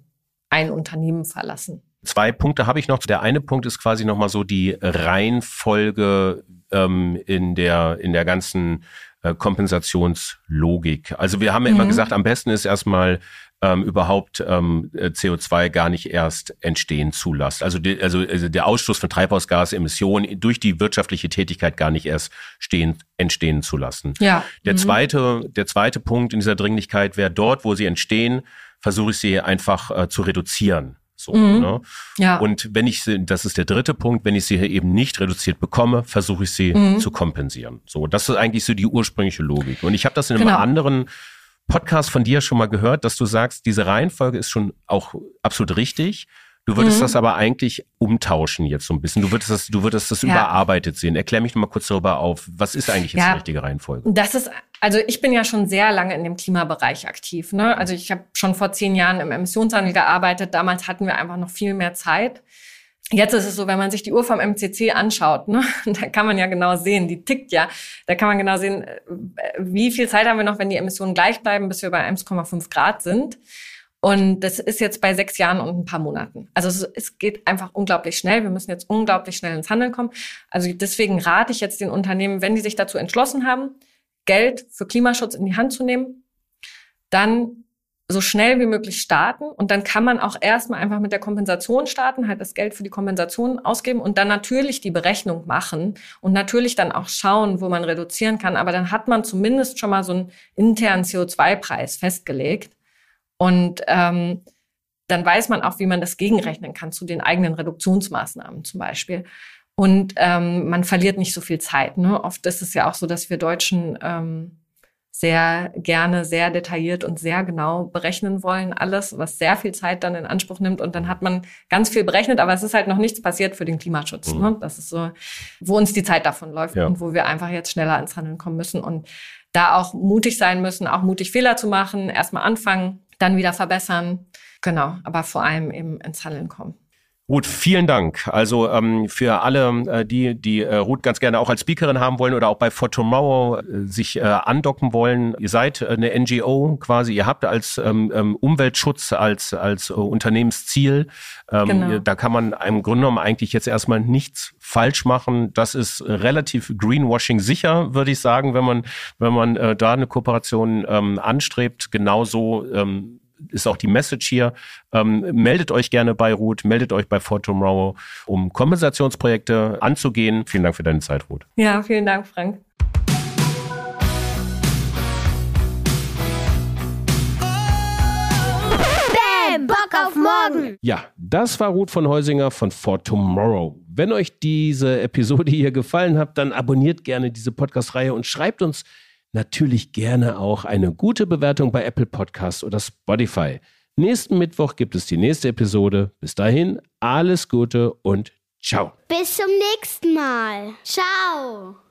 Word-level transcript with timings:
ein 0.50 0.70
Unternehmen 0.70 1.24
verlassen. 1.24 1.82
Zwei 2.04 2.30
Punkte 2.30 2.66
habe 2.66 2.78
ich 2.78 2.88
noch. 2.88 2.98
Der 2.98 3.22
eine 3.22 3.40
Punkt 3.40 3.66
ist 3.66 3.80
quasi 3.80 4.04
nochmal 4.04 4.28
so 4.28 4.44
die 4.44 4.76
Reihenfolge 4.80 6.44
ähm, 6.70 7.18
in, 7.26 7.54
der, 7.54 7.98
in 8.00 8.12
der 8.12 8.24
ganzen 8.24 8.84
äh, 9.22 9.34
Kompensationslogik. 9.34 11.14
Also 11.18 11.40
wir 11.40 11.52
haben 11.52 11.66
ja 11.66 11.72
mhm. 11.72 11.76
immer 11.76 11.86
gesagt, 11.86 12.12
am 12.12 12.22
besten 12.22 12.50
ist 12.50 12.64
erstmal 12.64 13.20
ähm, 13.60 13.82
überhaupt 13.82 14.44
ähm, 14.46 14.90
CO2 14.94 15.70
gar 15.70 15.88
nicht 15.88 16.10
erst 16.10 16.56
entstehen 16.60 17.12
zulässt. 17.12 17.62
Also, 17.62 17.78
die, 17.78 18.00
also, 18.00 18.20
also 18.20 18.48
der 18.48 18.66
Ausstoß 18.66 18.98
von 18.98 19.10
Treibhausgasemissionen 19.10 20.38
durch 20.38 20.60
die 20.60 20.78
wirtschaftliche 20.78 21.28
Tätigkeit 21.28 21.76
gar 21.76 21.90
nicht 21.90 22.06
erst 22.06 22.32
stehen, 22.58 22.98
entstehen 23.16 23.62
zu 23.62 23.76
lassen. 23.76 24.14
Ja. 24.20 24.44
Der 24.64 24.74
mhm. 24.74 24.78
zweite, 24.78 25.40
der 25.48 25.66
zweite 25.66 25.98
Punkt 25.98 26.32
in 26.32 26.40
dieser 26.40 26.54
Dringlichkeit 26.54 27.16
wäre 27.16 27.30
dort, 27.30 27.64
wo 27.64 27.74
sie 27.74 27.86
entstehen, 27.86 28.42
versuche 28.80 29.10
ich 29.10 29.18
sie 29.18 29.40
einfach 29.40 29.90
äh, 29.90 30.08
zu 30.08 30.22
reduzieren. 30.22 30.96
So, 31.20 31.34
mhm. 31.34 31.60
ne? 31.60 31.80
ja. 32.16 32.38
Und 32.38 32.68
wenn 32.72 32.86
ich 32.86 33.02
sie, 33.02 33.24
das 33.24 33.44
ist 33.44 33.58
der 33.58 33.64
dritte 33.64 33.92
Punkt, 33.92 34.24
wenn 34.24 34.36
ich 34.36 34.44
sie 34.44 34.56
eben 34.56 34.92
nicht 34.92 35.18
reduziert 35.18 35.58
bekomme, 35.58 36.04
versuche 36.04 36.44
ich 36.44 36.52
sie 36.52 36.72
mhm. 36.72 37.00
zu 37.00 37.10
kompensieren. 37.10 37.80
So, 37.86 38.06
das 38.06 38.28
ist 38.28 38.36
eigentlich 38.36 38.64
so 38.64 38.72
die 38.72 38.86
ursprüngliche 38.86 39.42
Logik. 39.42 39.82
Und 39.82 39.94
ich 39.94 40.04
habe 40.04 40.14
das 40.14 40.30
in 40.30 40.36
einem 40.36 40.46
genau. 40.46 40.58
anderen 40.58 41.10
Podcast 41.66 42.10
von 42.10 42.22
dir 42.22 42.40
schon 42.40 42.56
mal 42.56 42.66
gehört, 42.66 43.04
dass 43.04 43.16
du 43.16 43.26
sagst, 43.26 43.66
diese 43.66 43.84
Reihenfolge 43.84 44.38
ist 44.38 44.48
schon 44.48 44.72
auch 44.86 45.14
absolut 45.42 45.76
richtig. 45.76 46.28
Du 46.68 46.76
würdest 46.76 46.98
mhm. 46.98 47.02
das 47.02 47.16
aber 47.16 47.34
eigentlich 47.34 47.86
umtauschen 47.96 48.66
jetzt 48.66 48.86
so 48.86 48.92
ein 48.92 49.00
bisschen. 49.00 49.22
Du 49.22 49.32
würdest 49.32 49.50
das, 49.50 49.68
du 49.68 49.82
würdest 49.82 50.10
das 50.10 50.20
ja. 50.20 50.28
überarbeitet 50.28 50.98
sehen. 50.98 51.16
Erklär 51.16 51.40
mich 51.40 51.54
noch 51.54 51.62
mal 51.62 51.66
kurz 51.66 51.86
darüber 51.86 52.18
auf. 52.18 52.46
Was 52.46 52.74
ist 52.74 52.90
eigentlich 52.90 53.14
jetzt 53.14 53.22
ja. 53.22 53.30
die 53.30 53.36
richtige 53.36 53.62
Reihenfolge? 53.62 54.12
Das 54.12 54.34
ist, 54.34 54.50
also 54.80 54.98
ich 55.06 55.20
bin 55.20 55.32
ja 55.32 55.44
schon 55.44 55.66
sehr 55.66 55.92
lange 55.92 56.14
in 56.14 56.24
dem 56.24 56.36
Klimabereich 56.36 57.08
aktiv. 57.08 57.52
Ne? 57.52 57.76
Also 57.76 57.94
ich 57.94 58.10
habe 58.10 58.24
schon 58.32 58.54
vor 58.54 58.72
zehn 58.72 58.94
Jahren 58.94 59.20
im 59.20 59.32
Emissionshandel 59.32 59.92
gearbeitet. 59.92 60.54
Damals 60.54 60.88
hatten 60.88 61.06
wir 61.06 61.16
einfach 61.16 61.36
noch 61.36 61.50
viel 61.50 61.74
mehr 61.74 61.94
Zeit. 61.94 62.42
Jetzt 63.10 63.32
ist 63.32 63.46
es 63.46 63.56
so, 63.56 63.66
wenn 63.66 63.78
man 63.78 63.90
sich 63.90 64.02
die 64.02 64.12
Uhr 64.12 64.22
vom 64.22 64.38
MCC 64.38 64.90
anschaut, 64.92 65.48
ne, 65.48 65.62
da 65.86 66.08
kann 66.08 66.26
man 66.26 66.36
ja 66.36 66.46
genau 66.46 66.76
sehen, 66.76 67.08
die 67.08 67.24
tickt 67.24 67.52
ja. 67.52 67.68
Da 68.06 68.14
kann 68.14 68.28
man 68.28 68.38
genau 68.38 68.58
sehen, 68.58 68.84
äh, 68.84 69.00
wie 69.58 69.90
viel 69.90 70.08
Zeit 70.08 70.26
haben 70.26 70.36
wir 70.36 70.44
noch, 70.44 70.58
wenn 70.58 70.68
die 70.68 70.76
Emissionen 70.76 71.14
gleich 71.14 71.40
bleiben, 71.40 71.68
bis 71.68 71.80
wir 71.82 71.90
bei 71.90 72.06
1,5 72.06 72.70
Grad 72.70 73.02
sind. 73.02 73.38
Und 74.00 74.40
das 74.40 74.60
ist 74.60 74.78
jetzt 74.78 75.00
bei 75.00 75.14
sechs 75.14 75.38
Jahren 75.38 75.58
und 75.60 75.76
ein 75.76 75.84
paar 75.84 75.98
Monaten. 75.98 76.48
Also 76.54 76.68
es, 76.68 76.82
es, 76.94 77.18
geht 77.18 77.46
einfach 77.48 77.70
unglaublich 77.72 78.16
schnell. 78.16 78.44
Wir 78.44 78.50
müssen 78.50 78.70
jetzt 78.70 78.88
unglaublich 78.88 79.36
schnell 79.36 79.56
ins 79.56 79.70
Handeln 79.70 79.90
kommen. 79.90 80.10
Also 80.50 80.72
deswegen 80.72 81.20
rate 81.20 81.50
ich 81.50 81.58
jetzt 81.58 81.80
den 81.80 81.90
Unternehmen, 81.90 82.40
wenn 82.40 82.54
die 82.54 82.60
sich 82.60 82.76
dazu 82.76 82.96
entschlossen 82.96 83.44
haben, 83.44 83.70
Geld 84.28 84.66
für 84.70 84.86
Klimaschutz 84.86 85.34
in 85.34 85.46
die 85.46 85.56
Hand 85.56 85.72
zu 85.72 85.84
nehmen, 85.84 86.22
dann 87.10 87.64
so 88.10 88.20
schnell 88.20 88.60
wie 88.60 88.66
möglich 88.66 89.00
starten 89.00 89.44
und 89.44 89.70
dann 89.70 89.84
kann 89.84 90.04
man 90.04 90.18
auch 90.18 90.36
erstmal 90.40 90.80
einfach 90.80 91.00
mit 91.00 91.12
der 91.12 91.18
Kompensation 91.18 91.86
starten, 91.86 92.28
halt 92.28 92.40
das 92.40 92.54
Geld 92.54 92.74
für 92.74 92.82
die 92.82 92.90
Kompensation 92.90 93.58
ausgeben 93.58 94.00
und 94.00 94.16
dann 94.16 94.28
natürlich 94.28 94.80
die 94.80 94.90
Berechnung 94.90 95.46
machen 95.46 95.94
und 96.20 96.32
natürlich 96.32 96.74
dann 96.74 96.92
auch 96.92 97.08
schauen, 97.08 97.60
wo 97.60 97.68
man 97.68 97.84
reduzieren 97.84 98.38
kann. 98.38 98.56
Aber 98.56 98.72
dann 98.72 98.90
hat 98.90 99.08
man 99.08 99.24
zumindest 99.24 99.78
schon 99.78 99.90
mal 99.90 100.04
so 100.04 100.12
einen 100.12 100.32
internen 100.54 101.04
CO2-Preis 101.04 101.96
festgelegt 101.96 102.74
und 103.38 103.82
ähm, 103.86 104.42
dann 105.08 105.24
weiß 105.24 105.48
man 105.48 105.62
auch, 105.62 105.78
wie 105.78 105.86
man 105.86 106.00
das 106.00 106.16
gegenrechnen 106.16 106.74
kann 106.74 106.92
zu 106.92 107.04
den 107.06 107.20
eigenen 107.20 107.54
Reduktionsmaßnahmen 107.54 108.64
zum 108.64 108.78
Beispiel. 108.78 109.24
Und 109.78 110.14
ähm, 110.16 110.68
man 110.68 110.82
verliert 110.82 111.18
nicht 111.18 111.32
so 111.32 111.40
viel 111.40 111.60
Zeit. 111.60 111.98
Ne? 111.98 112.24
Oft 112.24 112.44
ist 112.46 112.62
es 112.62 112.74
ja 112.74 112.90
auch 112.90 112.94
so, 112.94 113.06
dass 113.06 113.30
wir 113.30 113.36
Deutschen 113.36 113.96
ähm, 114.02 114.58
sehr 115.12 115.72
gerne, 115.76 116.24
sehr 116.24 116.50
detailliert 116.50 117.04
und 117.04 117.20
sehr 117.20 117.44
genau 117.44 117.84
berechnen 117.84 118.42
wollen, 118.42 118.72
alles, 118.72 119.16
was 119.18 119.38
sehr 119.38 119.54
viel 119.56 119.70
Zeit 119.70 120.02
dann 120.02 120.16
in 120.16 120.26
Anspruch 120.26 120.58
nimmt. 120.58 120.80
Und 120.80 120.96
dann 120.96 121.06
hat 121.06 121.22
man 121.22 121.42
ganz 121.68 121.90
viel 121.90 122.02
berechnet, 122.02 122.40
aber 122.40 122.52
es 122.52 122.64
ist 122.64 122.74
halt 122.74 122.88
noch 122.88 122.96
nichts 122.96 123.22
passiert 123.22 123.54
für 123.54 123.64
den 123.64 123.78
Klimaschutz. 123.78 124.34
Mhm. 124.34 124.40
Ne? 124.40 124.56
Das 124.60 124.78
ist 124.78 124.88
so, 124.88 125.12
wo 125.60 125.76
uns 125.76 125.92
die 125.92 126.02
Zeit 126.02 126.26
davon 126.26 126.50
läuft 126.50 126.74
ja. 126.74 126.84
und 126.84 126.98
wo 126.98 127.12
wir 127.12 127.26
einfach 127.26 127.50
jetzt 127.50 127.70
schneller 127.70 128.00
ins 128.00 128.16
Handeln 128.16 128.36
kommen 128.36 128.56
müssen 128.56 128.80
und 128.80 129.06
da 129.52 129.76
auch 129.76 129.94
mutig 129.94 130.38
sein 130.38 130.60
müssen, 130.60 130.88
auch 130.88 131.02
mutig 131.02 131.30
Fehler 131.30 131.56
zu 131.56 131.68
machen, 131.68 132.08
erstmal 132.08 132.42
anfangen, 132.42 133.06
dann 133.20 133.36
wieder 133.36 133.52
verbessern. 133.52 134.26
Genau, 134.60 134.96
aber 135.04 135.22
vor 135.22 135.44
allem 135.44 135.70
eben 135.70 136.00
ins 136.00 136.24
Handeln 136.24 136.48
kommen. 136.48 136.74
Ruth, 137.30 137.44
vielen 137.44 137.86
Dank. 137.86 138.26
Also 138.28 138.70
ähm, 138.70 139.06
für 139.10 139.42
alle, 139.42 139.68
äh, 139.86 140.06
die 140.06 140.34
die 140.34 140.62
äh, 140.62 140.76
Ruth 140.76 141.02
ganz 141.02 141.20
gerne 141.20 141.38
auch 141.38 141.50
als 141.50 141.60
Speakerin 141.60 142.00
haben 142.00 142.18
wollen 142.18 142.32
oder 142.32 142.48
auch 142.48 142.56
bei 142.56 142.70
For 142.70 142.90
Tomorrow 142.90 143.58
äh, 143.58 143.86
sich 143.86 144.16
äh, 144.16 144.22
andocken 144.22 144.94
wollen, 144.94 145.34
ihr 145.38 145.50
seid 145.50 145.82
äh, 145.82 145.88
eine 145.88 146.18
NGO 146.18 146.78
quasi, 146.80 147.12
ihr 147.12 147.26
habt 147.26 147.44
als 147.44 147.76
ähm, 147.76 148.10
ähm, 148.14 148.34
Umweltschutz 148.36 149.12
als 149.12 149.52
als 149.52 149.90
äh, 149.90 149.92
Unternehmensziel. 149.92 151.08
Ähm, 151.52 151.68
genau. 151.68 151.98
Da 151.98 152.14
kann 152.14 152.32
man 152.32 152.54
im 152.66 152.82
Grunde 152.82 153.00
genommen 153.00 153.18
eigentlich 153.18 153.52
jetzt 153.52 153.68
erstmal 153.68 154.00
nichts 154.00 154.54
falsch 154.58 155.04
machen. 155.04 155.52
Das 155.52 155.74
ist 155.74 156.02
relativ 156.06 156.72
Greenwashing 156.78 157.40
sicher, 157.40 157.92
würde 157.92 158.10
ich 158.10 158.20
sagen, 158.20 158.54
wenn 158.54 158.64
man 158.64 158.86
wenn 159.18 159.34
man 159.34 159.56
äh, 159.56 159.76
da 159.76 159.92
eine 159.92 160.06
Kooperation 160.06 160.86
ähm, 160.88 161.18
anstrebt. 161.18 161.90
Genauso 161.90 162.64
ähm, 162.72 163.20
ist 163.50 163.66
auch 163.66 163.76
die 163.76 163.86
Message 163.86 164.28
hier. 164.28 164.52
Ähm, 164.92 165.20
meldet 165.32 165.70
euch 165.70 165.90
gerne 165.90 166.14
bei 166.14 166.32
Ruth, 166.32 166.64
meldet 166.64 166.92
euch 166.92 167.08
bei 167.08 167.20
For 167.20 167.42
Tomorrow, 167.42 167.96
um 168.26 168.52
Kompensationsprojekte 168.52 169.78
anzugehen. 169.80 170.44
Vielen 170.46 170.64
Dank 170.64 170.76
für 170.76 170.82
deine 170.82 171.00
Zeit, 171.00 171.28
Ruth. 171.30 171.46
Ja, 171.56 171.82
vielen 171.82 172.06
Dank, 172.06 172.26
Frank. 172.26 172.58
Bock 179.66 179.90
auf 180.06 180.14
morgen. 180.14 180.76
Ja, 180.82 181.04
das 181.16 181.58
war 181.58 181.68
Ruth 181.68 181.90
von 181.90 182.06
Heusinger 182.06 182.50
von 182.50 182.70
For 182.70 183.02
Tomorrow. 183.02 183.78
Wenn 183.88 184.12
euch 184.12 184.38
diese 184.38 185.00
Episode 185.00 185.50
hier 185.50 185.72
gefallen 185.72 186.18
hat, 186.18 186.38
dann 186.38 186.52
abonniert 186.52 187.04
gerne 187.04 187.30
diese 187.30 187.52
Podcast-Reihe 187.52 188.14
und 188.14 188.26
schreibt 188.26 188.62
uns 188.62 188.84
natürlich 189.32 189.92
gerne 189.92 190.38
auch 190.38 190.64
eine 190.64 190.92
gute 190.92 191.26
Bewertung 191.26 191.72
bei 191.72 191.84
Apple 191.84 192.06
Podcasts 192.06 192.64
oder 192.64 192.80
Spotify. 192.80 193.60
Nächsten 193.96 194.38
Mittwoch 194.38 194.76
gibt 194.76 194.94
es 194.94 195.06
die 195.06 195.16
nächste 195.16 195.48
Episode. 195.48 196.12
Bis 196.20 196.34
dahin, 196.34 196.80
alles 197.00 197.48
Gute 197.48 197.92
und 197.92 198.32
ciao. 198.62 198.92
Bis 199.08 199.36
zum 199.36 199.50
nächsten 199.76 200.14
Mal. 200.14 200.74
Ciao. 200.84 201.87